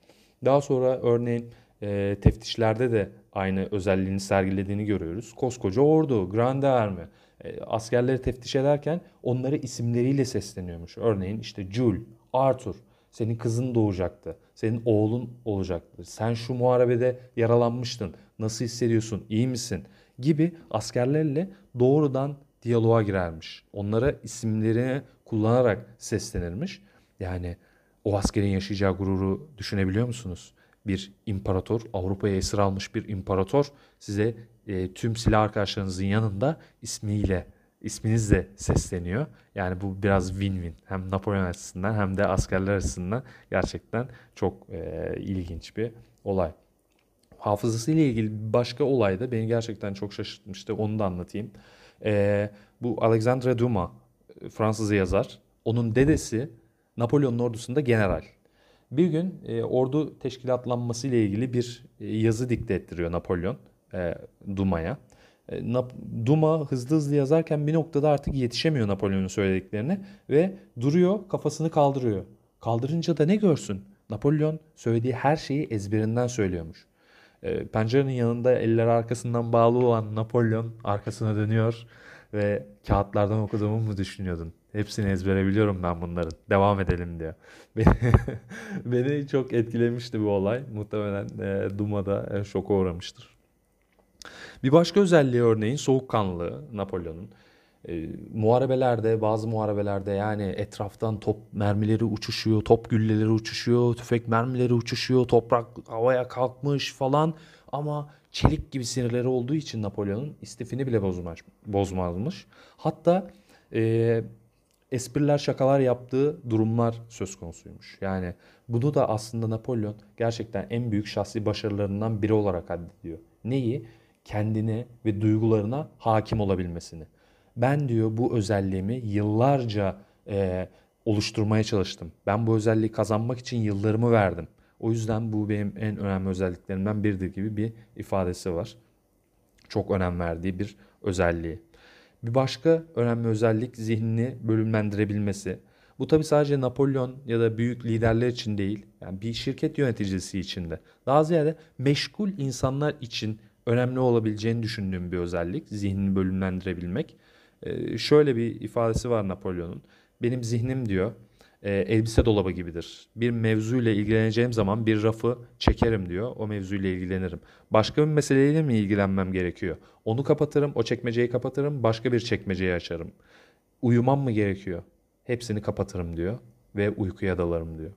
Daha 0.44 0.60
sonra 0.60 1.00
örneğin 1.00 1.50
e, 1.82 2.16
teftişlerde 2.22 2.92
de 2.92 3.10
aynı 3.32 3.68
özelliğini 3.70 4.20
sergilediğini 4.20 4.84
görüyoruz. 4.84 5.32
Koskoca 5.32 5.82
ordu, 5.82 6.30
Grande 6.30 6.66
Army 6.66 7.02
e, 7.44 7.60
askerleri 7.60 8.22
teftiş 8.22 8.56
ederken 8.56 9.00
onları 9.22 9.56
isimleriyle 9.56 10.24
sesleniyormuş. 10.24 10.98
Örneğin 10.98 11.40
işte 11.40 11.70
Jules, 11.70 12.02
Arthur, 12.32 12.74
senin 13.16 13.36
kızın 13.36 13.74
doğacaktı, 13.74 14.36
senin 14.54 14.82
oğlun 14.84 15.30
olacaktı, 15.44 16.04
sen 16.04 16.34
şu 16.34 16.54
muharebede 16.54 17.18
yaralanmıştın, 17.36 18.14
nasıl 18.38 18.64
hissediyorsun, 18.64 19.24
iyi 19.28 19.48
misin 19.48 19.84
gibi 20.18 20.54
askerlerle 20.70 21.50
doğrudan 21.78 22.36
diyaloğa 22.62 23.02
girermiş. 23.02 23.64
Onlara 23.72 24.14
isimlerini 24.24 25.02
kullanarak 25.24 25.94
seslenirmiş. 25.98 26.82
Yani 27.20 27.56
o 28.04 28.16
askerin 28.16 28.48
yaşayacağı 28.48 28.96
gururu 28.96 29.48
düşünebiliyor 29.58 30.06
musunuz? 30.06 30.52
Bir 30.86 31.12
imparator, 31.26 31.80
Avrupa'ya 31.92 32.36
esir 32.36 32.58
almış 32.58 32.94
bir 32.94 33.08
imparator 33.08 33.72
size 33.98 34.34
e, 34.66 34.92
tüm 34.92 35.16
silah 35.16 35.42
arkadaşlarınızın 35.42 36.04
yanında 36.04 36.56
ismiyle 36.82 37.46
isminizle 37.80 38.48
sesleniyor. 38.56 39.26
Yani 39.54 39.80
bu 39.80 40.02
biraz 40.02 40.30
win-win. 40.30 40.72
Hem 40.84 41.10
Napolyon 41.10 41.44
açısından 41.44 41.94
hem 41.94 42.16
de 42.16 42.26
askerler 42.26 42.76
açısından 42.76 43.22
gerçekten 43.50 44.08
çok 44.34 44.70
e, 44.70 45.14
ilginç 45.20 45.76
bir 45.76 45.92
olay. 46.24 46.52
Hafızası 47.38 47.92
ile 47.92 48.06
ilgili 48.06 48.52
başka 48.52 48.84
olay 48.84 49.20
da 49.20 49.32
beni 49.32 49.46
gerçekten 49.46 49.94
çok 49.94 50.12
şaşırtmıştı. 50.12 50.74
Onu 50.74 50.98
da 50.98 51.04
anlatayım. 51.04 51.50
E, 52.04 52.50
bu 52.80 53.04
Alexandre 53.04 53.58
Dumas, 53.58 53.90
Fransız 54.50 54.92
yazar. 54.92 55.38
Onun 55.64 55.94
dedesi 55.94 56.50
Napolyon'un 56.96 57.38
ordusunda 57.38 57.80
general. 57.80 58.22
Bir 58.90 59.06
gün 59.06 59.40
e, 59.46 59.62
ordu 59.62 60.18
teşkilatlanması 60.18 61.06
ile 61.06 61.24
ilgili 61.24 61.52
bir 61.52 61.84
e, 62.00 62.16
yazı 62.16 62.48
dikte 62.48 62.74
ettiriyor 62.74 63.12
Napolyon 63.12 63.56
e, 63.94 64.14
Duma'ya. 64.56 64.98
E, 65.52 65.62
Duma 66.26 66.70
hızlı 66.70 66.96
hızlı 66.96 67.14
yazarken 67.14 67.66
bir 67.66 67.74
noktada 67.74 68.10
artık 68.10 68.34
yetişemiyor 68.34 68.88
Napolyon'un 68.88 69.28
söylediklerine 69.28 70.00
ve 70.30 70.58
duruyor 70.80 71.28
kafasını 71.28 71.70
kaldırıyor. 71.70 72.24
Kaldırınca 72.60 73.16
da 73.16 73.26
ne 73.26 73.36
görsün? 73.36 73.84
Napolyon 74.10 74.60
söylediği 74.76 75.12
her 75.12 75.36
şeyi 75.36 75.66
ezberinden 75.70 76.26
söylüyormuş. 76.26 76.86
E, 77.42 77.66
pencerenin 77.66 78.12
yanında 78.12 78.52
eller 78.52 78.86
arkasından 78.86 79.52
bağlı 79.52 79.78
olan 79.78 80.14
Napolyon 80.14 80.74
arkasına 80.84 81.36
dönüyor 81.36 81.86
ve 82.34 82.66
kağıtlardan 82.88 83.40
okuduğumu 83.40 83.80
mu 83.80 83.96
düşünüyordun? 83.96 84.52
Hepsini 84.72 85.10
ezbere 85.10 85.46
biliyorum 85.46 85.80
ben 85.82 86.02
bunların. 86.02 86.32
Devam 86.50 86.80
edelim 86.80 87.20
diyor. 87.20 87.34
Beni, 88.84 89.28
çok 89.28 89.52
etkilemişti 89.52 90.20
bu 90.20 90.28
olay. 90.28 90.62
Muhtemelen 90.74 91.26
e, 91.38 91.78
Duma'da 91.78 92.38
e, 92.38 92.44
şoka 92.44 92.74
uğramıştır. 92.74 93.35
Bir 94.62 94.72
başka 94.72 95.00
özelliği 95.00 95.42
örneğin 95.42 95.76
soğukkanlılığı 95.76 96.64
Napolyon'un. 96.72 97.28
E, 97.88 98.06
muharebelerde 98.34 99.20
bazı 99.20 99.48
muharebelerde 99.48 100.10
yani 100.10 100.42
etraftan 100.42 101.20
top 101.20 101.36
mermileri 101.52 102.04
uçuşuyor, 102.04 102.62
top 102.62 102.90
gülleleri 102.90 103.28
uçuşuyor, 103.28 103.94
tüfek 103.94 104.28
mermileri 104.28 104.74
uçuşuyor, 104.74 105.24
toprak 105.24 105.66
havaya 105.88 106.28
kalkmış 106.28 106.92
falan 106.92 107.34
ama 107.72 108.10
çelik 108.32 108.70
gibi 108.70 108.84
sinirleri 108.84 109.28
olduğu 109.28 109.54
için 109.54 109.82
Napolyon'un 109.82 110.36
istifini 110.42 110.86
bile 110.86 111.02
bozmaz, 111.02 111.38
bozmazmış. 111.66 112.46
Hatta 112.76 113.30
e, 113.72 114.24
espriler 114.92 115.38
şakalar 115.38 115.80
yaptığı 115.80 116.50
durumlar 116.50 117.02
söz 117.08 117.36
konusuymuş. 117.36 117.98
Yani 118.00 118.34
bunu 118.68 118.94
da 118.94 119.08
aslında 119.08 119.50
Napolyon 119.50 119.94
gerçekten 120.16 120.66
en 120.70 120.92
büyük 120.92 121.06
şahsi 121.06 121.46
başarılarından 121.46 122.22
biri 122.22 122.32
olarak 122.32 122.70
addediyor. 122.70 123.18
Neyi? 123.44 123.86
Kendine 124.26 124.86
ve 125.04 125.20
duygularına 125.20 125.88
hakim 125.98 126.40
olabilmesini. 126.40 127.04
Ben 127.56 127.88
diyor 127.88 128.16
bu 128.16 128.36
özelliğimi 128.36 128.94
yıllarca 128.94 129.96
e, 130.28 130.68
oluşturmaya 131.04 131.64
çalıştım. 131.64 132.12
Ben 132.26 132.46
bu 132.46 132.56
özelliği 132.56 132.92
kazanmak 132.92 133.38
için 133.38 133.56
yıllarımı 133.56 134.10
verdim. 134.10 134.48
O 134.80 134.90
yüzden 134.90 135.32
bu 135.32 135.48
benim 135.48 135.74
en 135.78 135.96
önemli 135.96 136.28
özelliklerimden 136.28 137.04
biridir 137.04 137.34
gibi 137.34 137.56
bir 137.56 137.72
ifadesi 137.96 138.54
var. 138.54 138.76
Çok 139.68 139.90
önem 139.90 140.20
verdiği 140.20 140.58
bir 140.58 140.76
özelliği. 141.02 141.60
Bir 142.22 142.34
başka 142.34 142.82
önemli 142.94 143.28
özellik 143.28 143.76
zihnini 143.76 144.36
bölümlendirebilmesi. 144.42 145.58
Bu 145.98 146.06
tabi 146.06 146.24
sadece 146.24 146.60
Napolyon 146.60 147.16
ya 147.26 147.40
da 147.40 147.58
büyük 147.58 147.84
liderler 147.84 148.28
için 148.28 148.58
değil, 148.58 148.86
yani 149.00 149.20
bir 149.20 149.32
şirket 149.32 149.78
yöneticisi 149.78 150.38
için 150.40 150.70
de. 150.70 150.80
Daha 151.06 151.24
ziyade 151.24 151.56
meşgul 151.78 152.30
insanlar 152.38 152.94
için 153.00 153.38
önemli 153.66 153.98
olabileceğini 153.98 154.62
düşündüğüm 154.62 155.12
bir 155.12 155.18
özellik. 155.18 155.68
Zihnini 155.68 156.16
bölümlendirebilmek. 156.16 157.16
E, 157.62 157.98
şöyle 157.98 158.36
bir 158.36 158.60
ifadesi 158.60 159.10
var 159.10 159.28
Napolyon'un. 159.28 159.82
Benim 160.22 160.44
zihnim 160.44 160.88
diyor 160.88 161.12
e, 161.62 161.72
elbise 161.74 162.24
dolabı 162.24 162.50
gibidir. 162.50 163.08
Bir 163.16 163.30
mevzuyla 163.30 163.92
ilgileneceğim 163.92 164.52
zaman 164.52 164.86
bir 164.86 165.02
rafı 165.02 165.38
çekerim 165.58 166.08
diyor. 166.08 166.32
O 166.36 166.46
mevzuyla 166.46 166.88
ilgilenirim. 166.90 167.40
Başka 167.70 168.02
bir 168.02 168.06
meseleyle 168.06 168.62
mi 168.62 168.76
ilgilenmem 168.76 169.32
gerekiyor? 169.32 169.76
Onu 170.04 170.24
kapatırım, 170.24 170.72
o 170.74 170.82
çekmeceyi 170.82 171.30
kapatırım, 171.30 171.82
başka 171.82 172.12
bir 172.12 172.20
çekmeceyi 172.20 172.72
açarım. 172.72 173.12
Uyumam 173.82 174.20
mı 174.20 174.32
gerekiyor? 174.32 174.82
Hepsini 175.24 175.62
kapatırım 175.62 176.16
diyor 176.16 176.38
ve 176.76 176.90
uykuya 176.90 177.38
dalarım 177.38 177.78
diyor. 177.78 177.90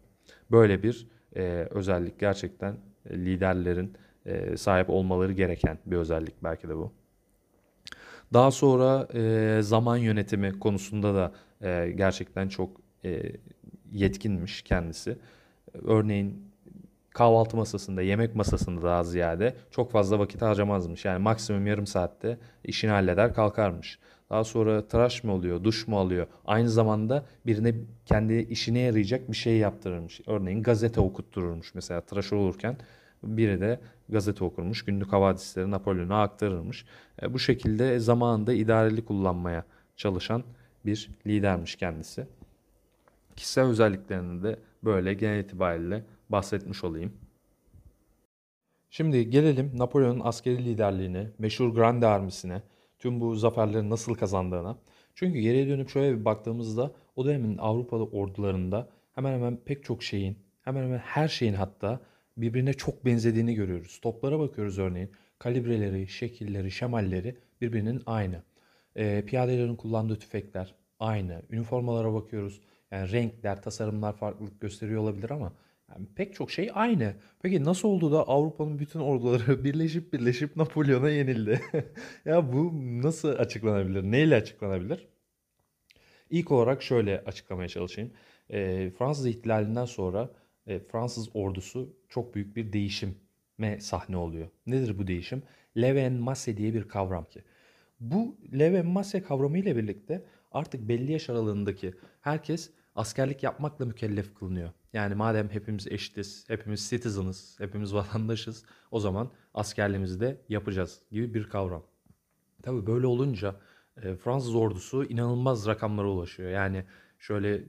Böyle 0.51 0.83
bir 0.83 1.07
e, 1.35 1.67
özellik 1.71 2.19
gerçekten 2.19 2.75
liderlerin 3.11 3.93
e, 4.29 4.57
sahip 4.57 4.89
olmaları 4.89 5.31
gereken 5.33 5.77
bir 5.85 5.97
özellik 5.97 6.43
belki 6.43 6.69
de 6.69 6.75
bu. 6.75 6.91
Daha 8.33 8.51
sonra 8.51 9.07
e, 9.13 9.59
zaman 9.61 9.97
yönetimi 9.97 10.59
konusunda 10.59 11.15
da 11.15 11.31
e, 11.61 11.91
gerçekten 11.95 12.47
çok 12.47 12.81
e, 13.05 13.31
yetkinmiş 13.91 14.61
kendisi. 14.61 15.17
Örneğin 15.73 16.49
kahvaltı 17.09 17.57
masasında, 17.57 18.01
yemek 18.01 18.35
masasında 18.35 18.83
daha 18.83 19.03
ziyade 19.03 19.55
çok 19.71 19.91
fazla 19.91 20.19
vakit 20.19 20.41
harcamazmış. 20.41 21.05
Yani 21.05 21.19
maksimum 21.19 21.67
yarım 21.67 21.87
saatte 21.87 22.37
işini 22.63 22.91
halleder 22.91 23.33
kalkarmış. 23.33 23.99
Daha 24.29 24.43
sonra 24.43 24.87
tıraş 24.87 25.23
mı 25.23 25.33
oluyor, 25.33 25.63
duş 25.63 25.87
mu 25.87 25.99
alıyor? 25.99 26.27
Aynı 26.45 26.69
zamanda 26.69 27.25
birine 27.45 27.75
kendi 28.05 28.33
işine 28.33 28.79
yarayacak 28.79 29.31
bir 29.31 29.37
şey 29.37 29.57
yaptırırmış. 29.57 30.21
Örneğin 30.27 30.63
gazete 30.63 31.01
okuttururmuş 31.01 31.75
mesela 31.75 32.01
tıraş 32.01 32.33
olurken. 32.33 32.77
Biri 33.23 33.61
de 33.61 33.79
gazete 34.09 34.43
okurmuş, 34.43 34.85
günlük 34.85 35.13
havadisleri 35.13 35.71
Napolyon'a 35.71 36.21
aktarırmış. 36.21 36.85
E, 37.21 37.33
bu 37.33 37.39
şekilde 37.39 37.99
zamanında 37.99 38.53
idareli 38.53 39.05
kullanmaya 39.05 39.65
çalışan 39.95 40.43
bir 40.85 41.09
lidermiş 41.27 41.75
kendisi. 41.75 42.27
Kişisel 43.35 43.65
özelliklerini 43.65 44.43
de 44.43 44.59
böyle 44.83 45.13
genel 45.13 45.39
itibariyle 45.39 46.03
bahsetmiş 46.29 46.83
olayım. 46.83 47.13
Şimdi 48.89 49.29
gelelim 49.29 49.71
Napolyon'un 49.75 50.21
askeri 50.23 50.65
liderliğine, 50.65 51.31
meşhur 51.39 51.75
Grande 51.75 52.07
Armisi'ne, 52.07 52.61
tüm 52.99 53.21
bu 53.21 53.35
zaferleri 53.35 53.89
nasıl 53.89 54.13
kazandığına. 54.13 54.77
Çünkü 55.15 55.39
geriye 55.39 55.67
dönüp 55.67 55.89
şöyle 55.89 56.19
bir 56.19 56.25
baktığımızda 56.25 56.91
o 57.15 57.25
dönemin 57.25 57.57
Avrupalı 57.57 58.03
ordularında 58.03 58.89
hemen 59.15 59.33
hemen 59.33 59.57
pek 59.57 59.83
çok 59.83 60.03
şeyin, 60.03 60.37
hemen 60.61 60.83
hemen 60.83 60.97
her 60.97 61.27
şeyin 61.27 61.53
hatta 61.53 61.99
birbirine 62.41 62.73
çok 62.73 63.05
benzediğini 63.05 63.55
görüyoruz. 63.55 63.99
Toplara 64.01 64.39
bakıyoruz 64.39 64.79
örneğin. 64.79 65.11
Kalibreleri, 65.39 66.07
şekilleri, 66.07 66.71
şemalleri 66.71 67.37
birbirinin 67.61 68.01
aynı. 68.05 68.43
E, 68.95 69.23
piyadelerin 69.25 69.75
kullandığı 69.75 70.19
tüfekler 70.19 70.75
aynı. 70.99 71.41
Üniformalara 71.49 72.13
bakıyoruz. 72.13 72.61
Yani 72.91 73.11
renkler, 73.11 73.61
tasarımlar 73.61 74.17
farklılık 74.17 74.61
gösteriyor 74.61 75.01
olabilir 75.01 75.29
ama 75.29 75.53
yani 75.89 76.07
pek 76.15 76.33
çok 76.33 76.51
şey 76.51 76.71
aynı. 76.73 77.13
Peki 77.41 77.63
nasıl 77.63 77.87
oldu 77.87 78.11
da 78.11 78.27
Avrupa'nın 78.27 78.79
bütün 78.79 78.99
orduları 78.99 79.63
birleşip 79.63 80.13
birleşip 80.13 80.55
Napolyon'a 80.55 81.09
yenildi? 81.09 81.61
ya 82.25 82.53
bu 82.53 82.71
nasıl 83.03 83.29
açıklanabilir? 83.29 84.03
Neyle 84.03 84.35
açıklanabilir? 84.35 85.07
İlk 86.29 86.51
olarak 86.51 86.83
şöyle 86.83 87.23
açıklamaya 87.25 87.69
çalışayım. 87.69 88.11
E, 88.49 88.89
Fransız 88.97 89.25
ihtilalinden 89.27 89.85
sonra 89.85 90.29
e, 90.69 90.79
Fransız 90.79 91.29
ordusu 91.33 91.93
çok 92.09 92.35
büyük 92.35 92.55
bir 92.55 92.73
değişime 92.73 93.79
sahne 93.79 94.17
oluyor. 94.17 94.47
Nedir 94.67 94.97
bu 94.97 95.07
değişim? 95.07 95.43
Leven 95.77 96.13
masse 96.13 96.57
diye 96.57 96.73
bir 96.73 96.87
kavram 96.87 97.25
ki. 97.25 97.43
Bu 97.99 98.37
leven 98.53 98.85
masse 98.85 99.23
kavramı 99.23 99.57
ile 99.57 99.75
birlikte 99.75 100.25
artık 100.51 100.87
belli 100.89 101.11
yaş 101.11 101.29
aralığındaki 101.29 101.93
herkes 102.21 102.69
askerlik 102.95 103.43
yapmakla 103.43 103.85
mükellef 103.85 104.35
kılınıyor. 104.35 104.71
Yani 104.93 105.15
madem 105.15 105.49
hepimiz 105.49 105.87
eşitiz, 105.87 106.45
hepimiz 106.47 106.89
citizen'ız, 106.89 107.55
hepimiz 107.59 107.93
vatandaşız 107.93 108.63
o 108.91 108.99
zaman 108.99 109.31
askerliğimizi 109.53 110.19
de 110.19 110.41
yapacağız 110.49 111.01
gibi 111.11 111.33
bir 111.33 111.49
kavram. 111.49 111.83
Tabii 112.63 112.87
böyle 112.87 113.07
olunca 113.07 113.55
e, 114.03 114.15
Fransız 114.15 114.55
ordusu 114.55 115.03
inanılmaz 115.03 115.67
rakamlara 115.67 116.07
ulaşıyor. 116.07 116.49
Yani 116.49 116.83
şöyle 117.19 117.55
e, 117.55 117.63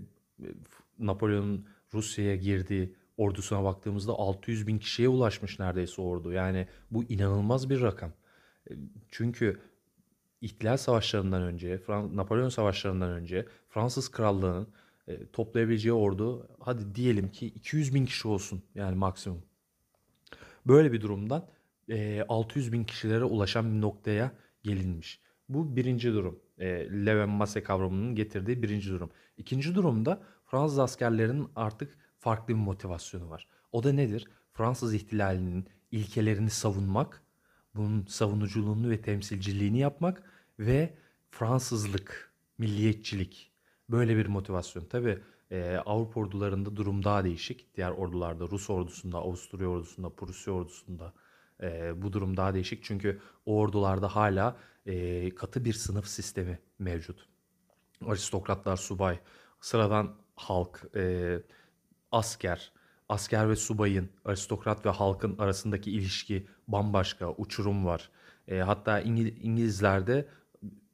Napolyon'un 0.98 1.66
Rusya'ya 1.94 2.36
girdiği 2.36 2.94
ordusuna 3.20 3.64
baktığımızda 3.64 4.12
600 4.12 4.66
bin 4.66 4.78
kişiye 4.78 5.08
ulaşmış 5.08 5.58
neredeyse 5.58 6.02
ordu. 6.02 6.32
Yani 6.32 6.66
bu 6.90 7.04
inanılmaz 7.04 7.70
bir 7.70 7.80
rakam. 7.80 8.12
E, 8.70 8.72
çünkü 9.10 9.60
İhtilal 10.40 10.76
Savaşlarından 10.76 11.42
önce, 11.42 11.82
Napolyon 11.88 12.48
Savaşlarından 12.48 13.10
önce 13.10 13.46
Fransız 13.68 14.08
Krallığı'nın 14.10 14.68
e, 15.08 15.26
toplayabileceği 15.26 15.92
ordu 15.92 16.48
hadi 16.60 16.94
diyelim 16.94 17.30
ki 17.30 17.46
200 17.46 17.94
bin 17.94 18.06
kişi 18.06 18.28
olsun 18.28 18.62
yani 18.74 18.96
maksimum. 18.96 19.42
Böyle 20.66 20.92
bir 20.92 21.00
durumdan 21.00 21.46
e, 21.88 22.24
600 22.28 22.72
bin 22.72 22.84
kişilere 22.84 23.24
ulaşan 23.24 23.74
bir 23.74 23.80
noktaya 23.80 24.32
gelinmiş. 24.62 25.20
Bu 25.48 25.76
birinci 25.76 26.12
durum. 26.12 26.40
E, 26.58 26.66
Leven 27.06 27.28
Masse 27.28 27.62
kavramının 27.62 28.14
getirdiği 28.14 28.62
birinci 28.62 28.90
durum. 28.90 29.10
İkinci 29.36 29.74
durumda 29.74 30.22
Fransız 30.46 30.78
askerlerinin 30.78 31.48
artık 31.56 31.98
farklı 32.20 32.54
bir 32.54 32.58
motivasyonu 32.58 33.30
var. 33.30 33.46
O 33.72 33.82
da 33.82 33.92
nedir? 33.92 34.28
Fransız 34.52 34.94
ihtilalinin 34.94 35.66
ilkelerini 35.90 36.50
savunmak, 36.50 37.22
bunun 37.74 38.06
savunuculuğunu 38.06 38.90
ve 38.90 39.00
temsilciliğini 39.00 39.78
yapmak 39.78 40.22
ve 40.58 40.94
Fransızlık, 41.30 42.32
milliyetçilik 42.58 43.52
böyle 43.88 44.16
bir 44.16 44.26
motivasyon. 44.26 44.84
Tabi 44.84 45.18
e, 45.50 45.76
Avrupa 45.86 46.20
ordularında 46.20 46.76
durum 46.76 47.04
daha 47.04 47.24
değişik. 47.24 47.76
Diğer 47.76 47.90
ordularda 47.90 48.44
Rus 48.44 48.70
ordusunda, 48.70 49.18
Avusturya 49.18 49.68
ordusunda, 49.68 50.10
Prusya 50.10 50.52
ordusunda 50.52 51.12
e, 51.62 52.02
bu 52.02 52.12
durum 52.12 52.36
daha 52.36 52.54
değişik. 52.54 52.84
Çünkü 52.84 53.20
o 53.46 53.58
ordularda 53.58 54.16
hala 54.16 54.56
e, 54.86 55.30
katı 55.34 55.64
bir 55.64 55.72
sınıf 55.72 56.06
sistemi 56.06 56.58
mevcut. 56.78 57.28
Aristokratlar, 58.06 58.76
subay, 58.76 59.18
sıradan 59.60 60.16
halk, 60.36 60.82
e, 60.96 61.36
asker, 62.12 62.72
asker 63.08 63.48
ve 63.48 63.56
subayın, 63.56 64.10
aristokrat 64.24 64.86
ve 64.86 64.90
halkın 64.90 65.38
arasındaki 65.38 65.90
ilişki 65.90 66.46
bambaşka, 66.68 67.30
uçurum 67.30 67.86
var. 67.86 68.10
E, 68.48 68.58
hatta 68.58 69.00
İngil 69.00 69.44
İngilizlerde 69.44 70.28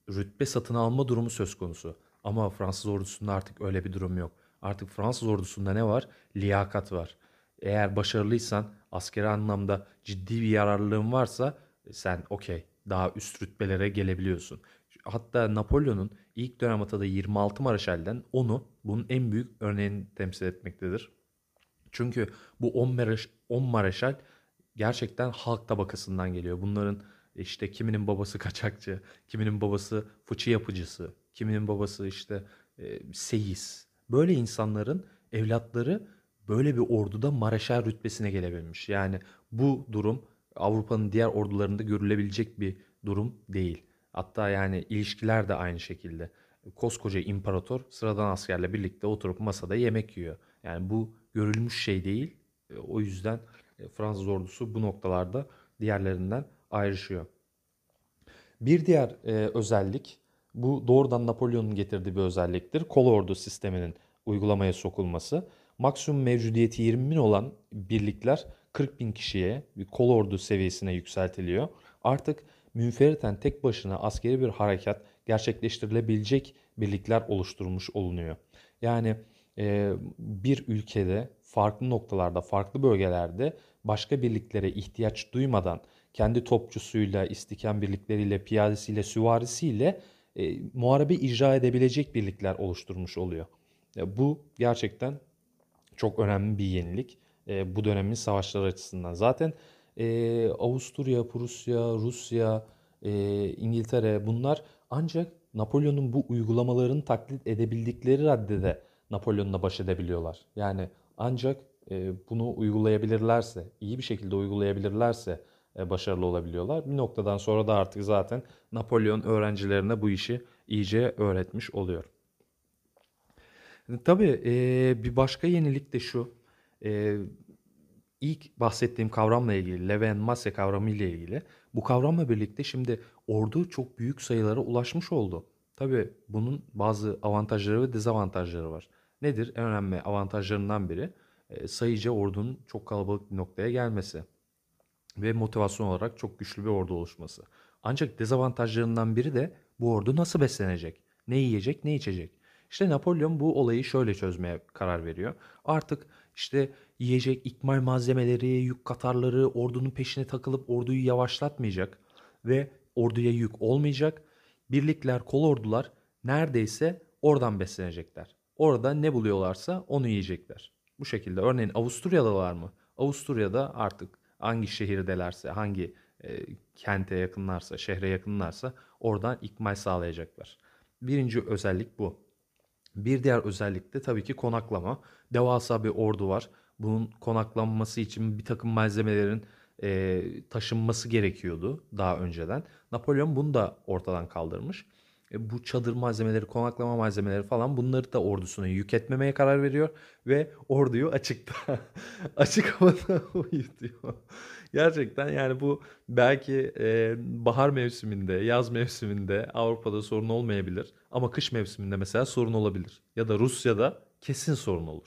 rütbe 0.08 0.46
satın 0.46 0.74
alma 0.74 1.08
durumu 1.08 1.30
söz 1.30 1.54
konusu. 1.54 1.96
Ama 2.24 2.50
Fransız 2.50 2.86
ordusunda 2.86 3.32
artık 3.32 3.60
öyle 3.60 3.84
bir 3.84 3.92
durum 3.92 4.18
yok. 4.18 4.32
Artık 4.62 4.90
Fransız 4.90 5.28
ordusunda 5.28 5.72
ne 5.72 5.84
var? 5.84 6.08
Liyakat 6.36 6.92
var. 6.92 7.16
Eğer 7.62 7.96
başarılıysan, 7.96 8.74
askeri 8.92 9.28
anlamda 9.28 9.86
ciddi 10.04 10.40
bir 10.40 10.48
yararlılığın 10.48 11.12
varsa 11.12 11.58
sen 11.92 12.24
okey 12.30 12.64
daha 12.88 13.10
üst 13.16 13.42
rütbelere 13.42 13.88
gelebiliyorsun. 13.88 14.60
Hatta 15.06 15.54
Napolyon'un 15.54 16.10
ilk 16.36 16.60
dönem 16.60 16.82
atadığı 16.82 17.06
26 17.06 17.62
Maraşal'den 17.62 18.22
onu 18.32 18.68
bunun 18.84 19.06
en 19.08 19.32
büyük 19.32 19.50
örneğini 19.60 20.06
temsil 20.14 20.46
etmektedir. 20.46 21.12
Çünkü 21.92 22.28
bu 22.60 22.70
10 22.82 22.94
Maraş, 22.94 23.28
10 23.48 23.62
Maraşal 23.62 24.14
gerçekten 24.76 25.30
halk 25.30 25.68
tabakasından 25.68 26.34
geliyor. 26.34 26.60
Bunların 26.60 27.02
işte 27.34 27.70
kiminin 27.70 28.06
babası 28.06 28.38
kaçakçı, 28.38 29.00
kiminin 29.28 29.60
babası 29.60 30.04
fıçı 30.24 30.50
yapıcısı, 30.50 31.14
kiminin 31.34 31.68
babası 31.68 32.06
işte 32.06 32.44
e, 32.78 33.12
seyis. 33.12 33.86
Böyle 34.10 34.32
insanların 34.32 35.06
evlatları 35.32 36.08
böyle 36.48 36.74
bir 36.74 36.84
orduda 36.88 37.30
mareşal 37.30 37.84
rütbesine 37.84 38.30
gelebilmiş. 38.30 38.88
Yani 38.88 39.20
bu 39.52 39.86
durum 39.92 40.24
Avrupa'nın 40.56 41.12
diğer 41.12 41.26
ordularında 41.26 41.82
görülebilecek 41.82 42.60
bir 42.60 42.76
durum 43.06 43.34
değil. 43.48 43.85
Hatta 44.16 44.48
yani 44.48 44.84
ilişkiler 44.90 45.48
de 45.48 45.54
aynı 45.54 45.80
şekilde. 45.80 46.30
Koskoca 46.74 47.20
imparator 47.20 47.80
sıradan 47.90 48.30
askerle 48.30 48.72
birlikte 48.72 49.06
oturup 49.06 49.40
masada 49.40 49.74
yemek 49.74 50.16
yiyor. 50.16 50.36
Yani 50.62 50.90
bu 50.90 51.14
görülmüş 51.34 51.84
şey 51.84 52.04
değil. 52.04 52.36
E, 52.70 52.76
o 52.76 53.00
yüzden 53.00 53.40
e, 53.78 53.88
Fransız 53.88 54.28
ordusu 54.28 54.74
bu 54.74 54.82
noktalarda 54.82 55.46
diğerlerinden 55.80 56.44
ayrışıyor. 56.70 57.26
Bir 58.60 58.86
diğer 58.86 59.16
e, 59.24 59.32
özellik 59.54 60.18
bu 60.54 60.84
doğrudan 60.88 61.26
Napolyon'un 61.26 61.74
getirdiği 61.74 62.16
bir 62.16 62.20
özelliktir. 62.20 62.84
Kol 62.84 63.06
ordu 63.06 63.34
sisteminin 63.34 63.94
uygulamaya 64.26 64.72
sokulması. 64.72 65.48
Maksimum 65.78 66.22
mevcudiyeti 66.22 66.82
20 66.82 67.10
bin 67.10 67.16
olan 67.16 67.52
birlikler 67.72 68.46
40 68.72 69.00
bin 69.00 69.12
kişiye 69.12 69.62
bir 69.76 69.84
kol 69.84 70.10
ordu 70.10 70.38
seviyesine 70.38 70.92
yükseltiliyor. 70.92 71.68
Artık 72.04 72.44
münferiten 72.76 73.40
tek 73.40 73.64
başına 73.64 73.96
askeri 73.96 74.40
bir 74.40 74.48
harekat 74.48 75.02
gerçekleştirilebilecek 75.26 76.54
birlikler 76.78 77.22
oluşturulmuş 77.28 77.90
olunuyor. 77.94 78.36
Yani 78.82 79.16
e, 79.58 79.92
bir 80.18 80.64
ülkede 80.68 81.28
farklı 81.42 81.90
noktalarda, 81.90 82.40
farklı 82.40 82.82
bölgelerde 82.82 83.56
başka 83.84 84.22
birliklere 84.22 84.70
ihtiyaç 84.70 85.32
duymadan 85.32 85.80
kendi 86.12 86.44
topçusuyla, 86.44 87.26
istiken 87.26 87.82
birlikleriyle, 87.82 88.44
piyadesiyle, 88.44 89.02
süvarisiyle 89.02 90.00
e, 90.36 90.58
muharebe 90.74 91.14
icra 91.14 91.54
edebilecek 91.54 92.14
birlikler 92.14 92.54
oluşturmuş 92.54 93.18
oluyor. 93.18 93.46
E, 93.96 94.16
bu 94.16 94.44
gerçekten 94.58 95.20
çok 95.96 96.18
önemli 96.18 96.58
bir 96.58 96.64
yenilik 96.64 97.18
e, 97.48 97.76
bu 97.76 97.84
dönemin 97.84 98.14
savaşları 98.14 98.64
açısından. 98.64 99.14
Zaten 99.14 99.52
e, 99.96 100.48
Avusturya, 100.58 101.28
Prusya, 101.28 101.78
Rusya, 101.78 102.66
e, 103.02 103.12
İngiltere 103.48 104.26
bunlar 104.26 104.62
ancak 104.90 105.32
Napolyon'un 105.54 106.12
bu 106.12 106.24
uygulamalarını 106.28 107.04
taklit 107.04 107.46
edebildikleri 107.46 108.24
raddede 108.24 108.82
Napolyon'la 109.10 109.62
baş 109.62 109.80
edebiliyorlar. 109.80 110.38
Yani 110.56 110.88
ancak 111.18 111.60
e, 111.90 112.12
bunu 112.30 112.54
uygulayabilirlerse, 112.56 113.64
iyi 113.80 113.98
bir 113.98 114.02
şekilde 114.02 114.36
uygulayabilirlerse 114.36 115.40
e, 115.78 115.90
başarılı 115.90 116.26
olabiliyorlar. 116.26 116.86
Bir 116.86 116.96
noktadan 116.96 117.36
sonra 117.36 117.66
da 117.66 117.74
artık 117.74 118.04
zaten 118.04 118.42
Napolyon 118.72 119.22
öğrencilerine 119.22 120.02
bu 120.02 120.10
işi 120.10 120.42
iyice 120.68 121.14
öğretmiş 121.16 121.70
oluyor. 121.70 122.04
Tabii 124.04 124.40
e, 124.44 125.04
bir 125.04 125.16
başka 125.16 125.46
yenilik 125.46 125.92
de 125.92 126.00
şu. 126.00 126.30
E, 126.84 127.18
ilk 128.20 128.60
bahsettiğim 128.60 129.10
kavramla 129.10 129.54
ilgili, 129.54 129.88
Leven 129.88 130.16
Masse 130.16 130.52
kavramı 130.52 130.90
ile 130.90 131.10
ilgili. 131.10 131.42
Bu 131.74 131.82
kavramla 131.82 132.28
birlikte 132.28 132.64
şimdi 132.64 133.00
ordu 133.26 133.68
çok 133.68 133.98
büyük 133.98 134.22
sayılara 134.22 134.60
ulaşmış 134.60 135.12
oldu. 135.12 135.46
Tabii 135.76 136.10
bunun 136.28 136.64
bazı 136.74 137.18
avantajları 137.22 137.82
ve 137.82 137.92
dezavantajları 137.92 138.70
var. 138.70 138.88
Nedir? 139.22 139.52
En 139.56 139.64
önemli 139.64 140.02
avantajlarından 140.02 140.88
biri 140.88 141.10
e, 141.50 141.68
sayıca 141.68 142.10
ordunun 142.10 142.60
çok 142.66 142.86
kalabalık 142.86 143.30
bir 143.30 143.36
noktaya 143.36 143.70
gelmesi 143.70 144.24
ve 145.16 145.32
motivasyon 145.32 145.86
olarak 145.86 146.18
çok 146.18 146.38
güçlü 146.38 146.64
bir 146.64 146.68
ordu 146.68 146.94
oluşması. 146.94 147.42
Ancak 147.82 148.18
dezavantajlarından 148.18 149.16
biri 149.16 149.34
de 149.34 149.56
bu 149.80 149.94
ordu 149.94 150.16
nasıl 150.16 150.40
beslenecek? 150.40 151.00
Ne 151.28 151.38
yiyecek, 151.38 151.84
ne 151.84 151.94
içecek? 151.94 152.32
İşte 152.70 152.88
Napolyon 152.88 153.40
bu 153.40 153.60
olayı 153.60 153.84
şöyle 153.84 154.14
çözmeye 154.14 154.60
karar 154.72 155.04
veriyor. 155.04 155.34
Artık 155.64 156.06
işte 156.36 156.72
yiyecek, 156.98 157.46
ikmal 157.46 157.80
malzemeleri, 157.80 158.46
yük 158.46 158.84
katarları 158.84 159.48
ordunun 159.48 159.90
peşine 159.90 160.26
takılıp 160.26 160.70
orduyu 160.70 161.06
yavaşlatmayacak 161.06 161.98
ve 162.44 162.70
orduya 162.94 163.30
yük 163.30 163.62
olmayacak. 163.62 164.22
Birlikler, 164.70 165.24
kol 165.24 165.48
ordular 165.48 165.92
neredeyse 166.24 167.02
oradan 167.22 167.60
beslenecekler. 167.60 168.36
Orada 168.56 168.94
ne 168.94 169.12
buluyorlarsa 169.12 169.84
onu 169.88 170.08
yiyecekler. 170.08 170.72
Bu 170.98 171.04
şekilde 171.04 171.40
örneğin 171.40 171.70
Avusturya'dalar 171.74 172.52
mı? 172.52 172.72
Avusturya'da 172.96 173.74
artık 173.74 174.18
hangi 174.38 174.66
şehirdelerse, 174.66 175.50
hangi 175.50 175.94
e, 176.24 176.46
kente 176.74 177.14
yakınlarsa, 177.14 177.78
şehre 177.78 178.08
yakınlarsa 178.08 178.74
oradan 179.00 179.38
ikmal 179.42 179.74
sağlayacaklar. 179.74 180.58
Birinci 181.02 181.42
özellik 181.42 181.98
bu. 181.98 182.25
Bir 182.96 183.22
diğer 183.22 183.38
özellik 183.38 183.94
de 183.94 184.02
tabii 184.02 184.24
ki 184.24 184.34
konaklama. 184.36 185.00
Devasa 185.32 185.84
bir 185.84 185.88
ordu 185.88 186.28
var. 186.28 186.50
Bunun 186.78 187.10
konaklanması 187.20 188.00
için 188.00 188.38
bir 188.38 188.44
takım 188.44 188.70
malzemelerin 188.70 189.44
e, 189.82 190.22
taşınması 190.50 191.08
gerekiyordu 191.08 191.84
daha 191.96 192.18
önceden. 192.18 192.64
Napolyon 192.92 193.36
bunu 193.36 193.54
da 193.54 193.78
ortadan 193.86 194.28
kaldırmış. 194.28 194.86
E, 195.32 195.50
bu 195.50 195.62
çadır 195.62 195.92
malzemeleri, 195.92 196.44
konaklama 196.44 196.96
malzemeleri 196.96 197.42
falan 197.42 197.76
bunları 197.76 198.12
da 198.12 198.22
ordusuna 198.22 198.66
yük 198.66 198.94
etmemeye 198.94 199.34
karar 199.34 199.62
veriyor 199.62 199.88
ve 200.26 200.50
orduyu 200.68 201.08
açıkta 201.08 201.54
açık 202.36 202.66
havada 202.66 203.22
uyutuyor. 203.34 204.14
Gerçekten 204.72 205.28
yani 205.28 205.60
bu 205.60 205.82
belki 206.08 206.72
e, 206.78 207.14
bahar 207.18 207.70
mevsiminde, 207.70 208.32
yaz 208.32 208.70
mevsiminde 208.70 209.50
Avrupa'da 209.54 210.02
sorun 210.02 210.28
olmayabilir 210.28 210.94
ama 211.10 211.30
kış 211.30 211.52
mevsiminde 211.52 211.96
mesela 211.96 212.26
sorun 212.26 212.52
olabilir 212.52 213.02
ya 213.16 213.28
da 213.28 213.38
Rusya'da 213.38 214.02
kesin 214.20 214.54
sorun 214.54 214.86
olur. 214.86 215.06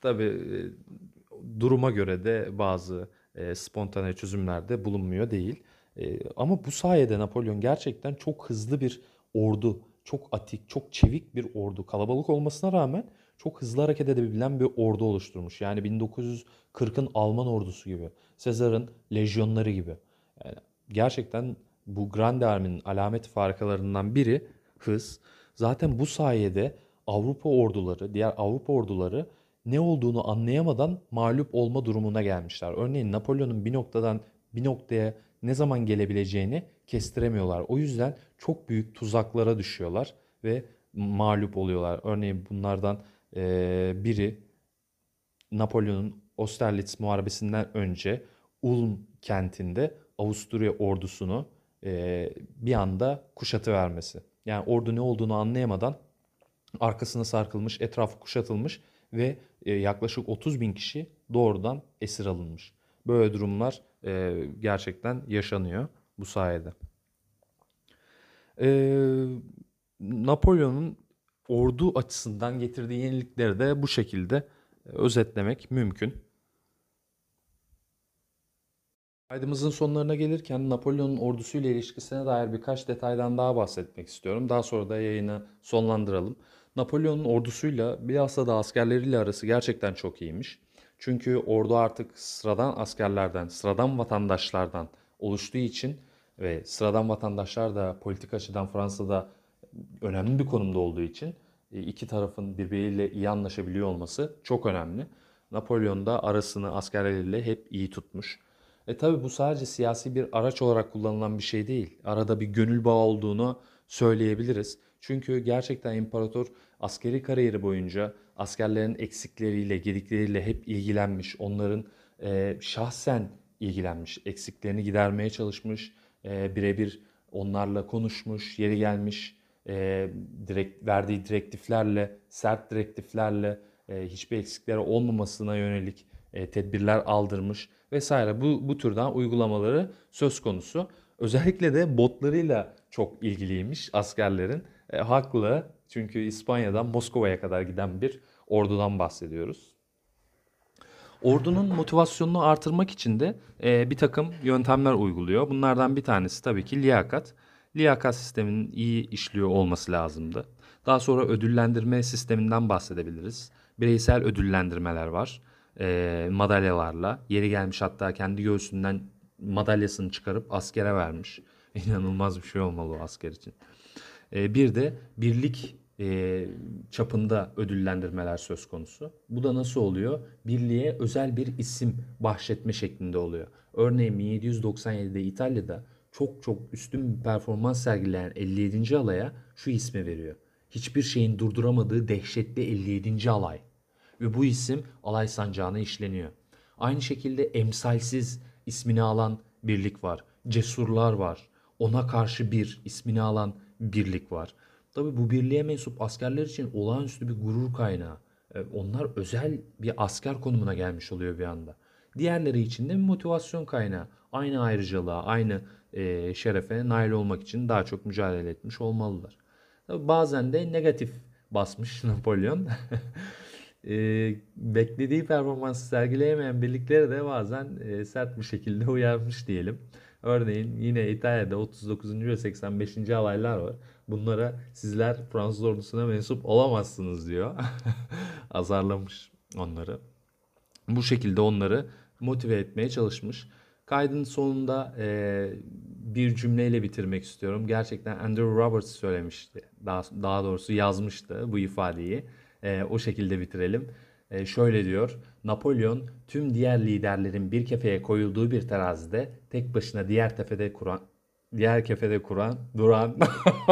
Tabii 0.00 0.24
e, 0.24 0.56
duruma 1.60 1.90
göre 1.90 2.24
de 2.24 2.48
bazı 2.52 3.08
e, 3.34 3.54
spontane 3.54 4.12
çözümlerde 4.12 4.84
bulunmuyor 4.84 5.30
değil. 5.30 5.62
E, 5.98 6.18
ama 6.36 6.64
bu 6.64 6.70
sayede 6.70 7.18
Napolyon 7.18 7.60
gerçekten 7.60 8.14
çok 8.14 8.50
hızlı 8.50 8.80
bir 8.80 9.00
ordu, 9.34 9.80
çok 10.04 10.28
atik, 10.32 10.68
çok 10.68 10.92
çevik 10.92 11.34
bir 11.34 11.46
ordu. 11.54 11.86
Kalabalık 11.86 12.30
olmasına 12.30 12.72
rağmen 12.72 13.04
çok 13.38 13.62
hızlı 13.62 13.82
hareket 13.82 14.08
edebilen 14.08 14.60
bir 14.60 14.68
ordu 14.76 15.04
oluşturmuş. 15.04 15.60
Yani 15.60 15.80
1940'ın 15.80 17.08
Alman 17.14 17.46
ordusu 17.46 17.90
gibi, 17.90 18.10
Sezar'ın 18.36 18.90
lejyonları 19.12 19.70
gibi. 19.70 19.96
Yani 20.44 20.56
gerçekten 20.88 21.56
bu 21.86 22.08
Grande 22.08 22.46
Army'nin 22.46 22.82
alamet 22.84 23.28
farikalarından 23.28 24.14
biri 24.14 24.46
hız. 24.78 25.20
Zaten 25.54 25.98
bu 25.98 26.06
sayede 26.06 26.74
Avrupa 27.06 27.48
orduları, 27.48 28.14
diğer 28.14 28.34
Avrupa 28.36 28.72
orduları 28.72 29.26
ne 29.66 29.80
olduğunu 29.80 30.30
anlayamadan 30.30 31.00
mağlup 31.10 31.48
olma 31.52 31.84
durumuna 31.84 32.22
gelmişler. 32.22 32.72
Örneğin 32.72 33.12
Napolyon'un 33.12 33.64
bir 33.64 33.72
noktadan 33.72 34.20
bir 34.58 34.64
noktaya 34.64 35.14
ne 35.42 35.54
zaman 35.54 35.86
gelebileceğini 35.86 36.62
kestiremiyorlar. 36.86 37.64
O 37.68 37.78
yüzden 37.78 38.16
çok 38.38 38.68
büyük 38.68 38.94
tuzaklara 38.94 39.58
düşüyorlar 39.58 40.14
ve 40.44 40.64
mağlup 40.92 41.56
oluyorlar. 41.56 42.00
Örneğin 42.04 42.46
bunlardan 42.50 43.02
biri 44.04 44.40
Napolyon'un 45.52 46.22
Austerlitz 46.38 47.00
muharebesinden 47.00 47.76
önce 47.76 48.22
Ulm 48.62 48.98
kentinde 49.22 49.94
Avusturya 50.18 50.70
ordusunu 50.70 51.48
bir 52.56 52.72
anda 52.72 53.24
kuşatı 53.36 53.72
vermesi. 53.72 54.20
Yani 54.46 54.64
ordu 54.66 54.94
ne 54.94 55.00
olduğunu 55.00 55.34
anlayamadan 55.34 55.98
arkasına 56.80 57.24
sarkılmış, 57.24 57.80
etrafı 57.80 58.18
kuşatılmış 58.18 58.80
ve 59.12 59.38
yaklaşık 59.64 60.28
30 60.28 60.60
bin 60.60 60.72
kişi 60.72 61.06
doğrudan 61.32 61.82
esir 62.00 62.26
alınmış. 62.26 62.77
Böyle 63.08 63.32
durumlar 63.32 63.82
e, 64.04 64.44
gerçekten 64.60 65.22
yaşanıyor 65.28 65.88
bu 66.18 66.24
sayede. 66.24 66.72
E, 68.60 68.68
Napolyon'un 70.00 70.98
ordu 71.48 71.98
açısından 71.98 72.58
getirdiği 72.58 73.00
yenilikleri 73.00 73.58
de 73.58 73.82
bu 73.82 73.88
şekilde 73.88 74.36
e, 74.36 74.90
özetlemek 74.90 75.70
mümkün. 75.70 76.14
Kaydımızın 79.28 79.70
sonlarına 79.70 80.14
gelirken 80.14 80.70
Napolyon'un 80.70 81.16
ordusuyla 81.16 81.70
ilişkisine 81.70 82.26
dair 82.26 82.52
birkaç 82.52 82.88
detaydan 82.88 83.38
daha 83.38 83.56
bahsetmek 83.56 84.08
istiyorum. 84.08 84.48
Daha 84.48 84.62
sonra 84.62 84.88
da 84.88 85.00
yayını 85.00 85.46
sonlandıralım. 85.62 86.36
Napolyon'un 86.76 87.24
ordusuyla 87.24 88.08
bilhassa 88.08 88.46
da 88.46 88.54
askerleriyle 88.54 89.18
arası 89.18 89.46
gerçekten 89.46 89.94
çok 89.94 90.22
iyiymiş. 90.22 90.67
Çünkü 90.98 91.36
ordu 91.36 91.76
artık 91.76 92.18
sıradan 92.18 92.74
askerlerden, 92.76 93.48
sıradan 93.48 93.98
vatandaşlardan 93.98 94.88
oluştuğu 95.18 95.58
için 95.58 96.00
ve 96.38 96.64
sıradan 96.64 97.08
vatandaşlar 97.08 97.74
da 97.74 97.98
politik 98.00 98.34
açıdan 98.34 98.66
Fransa'da 98.66 99.28
önemli 100.02 100.38
bir 100.38 100.46
konumda 100.46 100.78
olduğu 100.78 101.02
için 101.02 101.34
e, 101.72 101.80
iki 101.80 102.06
tarafın 102.06 102.58
birbiriyle 102.58 103.10
iyi 103.10 103.28
anlaşabiliyor 103.28 103.86
olması 103.86 104.36
çok 104.42 104.66
önemli. 104.66 105.06
Napolyon 105.50 106.06
da 106.06 106.24
arasını 106.24 106.74
askerleriyle 106.74 107.46
hep 107.46 107.66
iyi 107.70 107.90
tutmuş. 107.90 108.40
E 108.86 108.96
tabi 108.96 109.22
bu 109.22 109.30
sadece 109.30 109.66
siyasi 109.66 110.14
bir 110.14 110.28
araç 110.32 110.62
olarak 110.62 110.92
kullanılan 110.92 111.38
bir 111.38 111.42
şey 111.42 111.66
değil. 111.66 111.98
Arada 112.04 112.40
bir 112.40 112.46
gönül 112.46 112.84
bağı 112.84 112.94
olduğunu 112.94 113.60
söyleyebiliriz. 113.88 114.78
Çünkü 115.00 115.38
gerçekten 115.38 115.94
imparator 115.94 116.46
askeri 116.80 117.22
kariyeri 117.22 117.62
boyunca 117.62 118.14
askerlerin 118.38 118.96
eksikleriyle, 118.98 119.78
gedikleriyle 119.78 120.46
hep 120.46 120.68
ilgilenmiş. 120.68 121.36
Onların 121.38 121.84
e, 122.22 122.56
şahsen 122.60 123.28
ilgilenmiş, 123.60 124.18
eksiklerini 124.26 124.82
gidermeye 124.82 125.30
çalışmış, 125.30 125.94
e, 126.24 126.56
birebir 126.56 127.02
onlarla 127.32 127.86
konuşmuş, 127.86 128.58
yeri 128.58 128.78
gelmiş, 128.78 129.36
e, 129.68 130.08
direkt 130.46 130.86
verdiği 130.86 131.24
direktiflerle, 131.24 132.16
sert 132.28 132.70
direktiflerle 132.70 133.58
e, 133.88 134.06
hiçbir 134.06 134.38
eksikleri 134.38 134.78
olmamasına 134.78 135.56
yönelik 135.56 136.06
e, 136.32 136.50
tedbirler 136.50 137.02
aldırmış 137.06 137.68
vesaire. 137.92 138.40
Bu 138.40 138.68
bu 138.68 138.78
türden 138.78 139.12
uygulamaları 139.12 139.90
söz 140.10 140.40
konusu. 140.40 140.88
Özellikle 141.18 141.74
de 141.74 141.98
botlarıyla 141.98 142.74
çok 142.90 143.22
ilgiliymiş 143.22 143.90
askerlerin. 143.92 144.62
E, 144.90 144.98
haklı 144.98 145.66
çünkü 145.88 146.18
İspanya'dan 146.18 146.86
Moskova'ya 146.86 147.40
kadar 147.40 147.62
giden 147.62 148.00
bir 148.00 148.20
ordudan 148.48 148.98
bahsediyoruz. 148.98 149.74
Ordunun 151.22 151.66
motivasyonunu 151.66 152.42
artırmak 152.42 152.90
için 152.90 153.20
de 153.20 153.38
e, 153.62 153.90
bir 153.90 153.96
takım 153.96 154.34
yöntemler 154.42 154.92
uyguluyor. 154.92 155.50
Bunlardan 155.50 155.96
bir 155.96 156.04
tanesi 156.04 156.42
tabii 156.42 156.64
ki 156.64 156.82
liyakat. 156.82 157.34
Liyakat 157.76 158.14
sisteminin 158.14 158.72
iyi 158.72 159.10
işliyor 159.10 159.48
olması 159.48 159.92
lazımdı. 159.92 160.46
Daha 160.86 161.00
sonra 161.00 161.24
ödüllendirme 161.24 162.02
sisteminden 162.02 162.68
bahsedebiliriz. 162.68 163.50
Bireysel 163.80 164.24
ödüllendirmeler 164.24 165.06
var. 165.06 165.42
E, 165.80 166.28
madalyalarla. 166.30 167.24
Yeri 167.28 167.50
gelmiş 167.50 167.82
hatta 167.82 168.12
kendi 168.12 168.42
göğsünden 168.42 169.00
madalyasını 169.38 170.10
çıkarıp 170.10 170.52
askere 170.52 170.94
vermiş. 170.94 171.40
İnanılmaz 171.86 172.42
bir 172.42 172.46
şey 172.46 172.60
olmalı 172.60 172.92
o 172.92 173.00
asker 173.00 173.32
için. 173.32 173.52
E, 174.32 174.54
bir 174.54 174.74
de 174.74 174.98
birlik 175.16 175.76
e, 176.00 176.46
çapında 176.90 177.52
ödüllendirmeler 177.56 178.36
söz 178.36 178.68
konusu. 178.68 179.12
Bu 179.28 179.42
da 179.42 179.54
nasıl 179.54 179.80
oluyor? 179.80 180.20
Birliğe 180.46 180.96
özel 181.00 181.36
bir 181.36 181.58
isim 181.58 181.96
bahşetme 182.20 182.72
şeklinde 182.72 183.18
oluyor. 183.18 183.46
Örneğin 183.74 184.18
1797'de 184.18 185.22
İtalya'da 185.22 185.84
çok 186.12 186.42
çok 186.42 186.74
üstün 186.74 187.16
bir 187.16 187.22
performans 187.22 187.82
sergileyen 187.82 188.32
57. 188.34 188.96
alaya 188.96 189.32
şu 189.56 189.70
ismi 189.70 190.06
veriyor. 190.06 190.36
Hiçbir 190.70 191.02
şeyin 191.02 191.38
durduramadığı 191.38 192.08
dehşetli 192.08 192.62
57. 192.62 193.30
alay. 193.30 193.60
Ve 194.20 194.34
bu 194.34 194.44
isim 194.44 194.82
alay 195.04 195.28
sancağına 195.28 195.78
işleniyor. 195.78 196.30
Aynı 196.78 197.02
şekilde 197.02 197.44
emsalsiz 197.44 198.42
ismini 198.66 199.02
alan 199.02 199.38
birlik 199.62 200.04
var. 200.04 200.24
Cesurlar 200.48 201.12
var. 201.12 201.48
Ona 201.78 202.06
karşı 202.06 202.52
bir 202.52 202.80
ismini 202.84 203.22
alan 203.22 203.54
birlik 203.80 204.32
var. 204.32 204.54
Tabi 204.94 205.16
bu 205.16 205.30
birliğe 205.30 205.62
mensup 205.62 206.02
askerler 206.02 206.46
için 206.46 206.70
olağanüstü 206.74 207.28
bir 207.28 207.40
gurur 207.42 207.72
kaynağı. 207.72 208.16
E, 208.54 208.60
Onlar 208.60 209.06
özel 209.16 209.60
bir 209.80 209.92
asker 209.96 210.40
konumuna 210.40 210.74
gelmiş 210.74 211.12
oluyor 211.12 211.38
bir 211.38 211.44
anda. 211.44 211.76
Diğerleri 212.18 212.60
için 212.60 212.88
de 212.88 212.92
bir 212.92 213.02
motivasyon 213.02 213.64
kaynağı. 213.64 214.08
Aynı 214.32 214.62
ayrıcalığa, 214.62 215.24
aynı 215.24 215.60
e, 215.92 216.34
şerefe 216.34 216.88
nail 216.88 217.10
olmak 217.10 217.42
için 217.42 217.68
daha 217.68 217.84
çok 217.84 218.06
mücadele 218.06 218.50
etmiş 218.50 218.80
olmalılar. 218.80 219.36
Tabii 219.86 220.08
bazen 220.08 220.52
de 220.52 220.72
negatif 220.72 221.12
basmış 221.50 222.04
Napolyon. 222.04 222.68
E, 223.88 223.94
beklediği 224.56 225.26
performansı 225.26 225.86
sergileyemeyen 225.86 226.62
birlikleri 226.62 227.10
de 227.10 227.24
bazen 227.24 227.68
sert 228.04 228.38
bir 228.38 228.42
şekilde 228.44 228.86
uyarmış 228.90 229.48
diyelim. 229.48 229.78
Örneğin 230.22 230.76
yine 230.76 231.08
İtalya'da 231.08 231.56
39. 231.56 232.20
ve 232.20 232.36
85. 232.36 233.10
alaylar 233.10 233.58
var. 233.58 233.76
Bunlara 234.08 234.60
sizler 234.74 235.16
Fransız 235.32 235.64
ordusuna 235.64 236.06
mensup 236.06 236.46
olamazsınız 236.46 237.28
diyor. 237.28 237.54
Azarlamış 238.50 239.32
onları. 239.56 239.98
Bu 240.88 241.02
şekilde 241.02 241.40
onları 241.40 241.86
motive 242.20 242.54
etmeye 242.54 242.90
çalışmış. 242.90 243.48
Kaydın 243.86 244.24
sonunda 244.24 244.94
e, 244.98 245.50
bir 246.14 246.34
cümleyle 246.34 246.82
bitirmek 246.82 247.24
istiyorum. 247.24 247.66
Gerçekten 247.66 248.18
Andrew 248.18 248.50
Roberts 248.50 248.90
söylemişti. 248.90 249.60
Daha, 249.86 250.02
daha 250.22 250.44
doğrusu 250.44 250.72
yazmıştı 250.72 251.52
bu 251.52 251.58
ifadeyi. 251.58 252.24
E, 252.62 252.82
o 252.82 252.98
şekilde 252.98 253.40
bitirelim. 253.40 253.90
E, 254.30 254.46
şöyle 254.46 254.84
diyor. 254.84 255.18
Napolyon 255.44 256.10
tüm 256.28 256.54
diğer 256.54 256.86
liderlerin 256.86 257.52
bir 257.52 257.66
kefeye 257.66 258.02
koyulduğu 258.02 258.50
bir 258.50 258.68
terazide 258.68 259.32
tek 259.50 259.74
başına 259.74 260.08
diğer 260.08 260.36
tepede 260.36 260.72
kuran 260.72 261.00
diğer 261.56 261.84
kefede 261.84 262.22
kuran 262.22 262.58
duran 262.76 263.16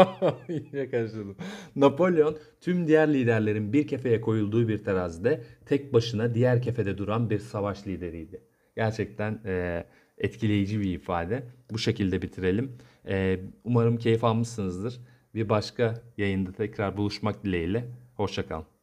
yine 0.49 0.91
karıştırdım. 0.91 1.37
Napolyon 1.77 2.39
tüm 2.61 2.87
diğer 2.87 3.15
liderlerin 3.15 3.73
bir 3.73 3.87
kefeye 3.87 4.21
koyulduğu 4.21 4.69
bir 4.69 4.85
terazide 4.85 5.45
tek 5.67 5.93
başına 5.93 6.35
diğer 6.35 6.63
kefede 6.63 6.99
duran 6.99 7.31
bir 7.31 7.39
savaş 7.39 7.87
lideriydi. 7.87 8.41
Gerçekten 8.77 9.41
e, 9.45 9.85
etkileyici 10.19 10.81
bir 10.81 10.95
ifade. 10.95 11.43
Bu 11.73 11.79
şekilde 11.79 12.23
bitirelim. 12.23 12.79
E, 13.09 13.41
umarım 13.65 13.97
keyif 13.97 14.25
almışsınızdır. 14.25 15.01
Bir 15.35 15.49
başka 15.49 16.03
yayında 16.19 16.53
tekrar 16.53 16.97
buluşmak 16.97 17.45
dileğiyle. 17.45 17.85
Hoşçakalın. 18.15 18.76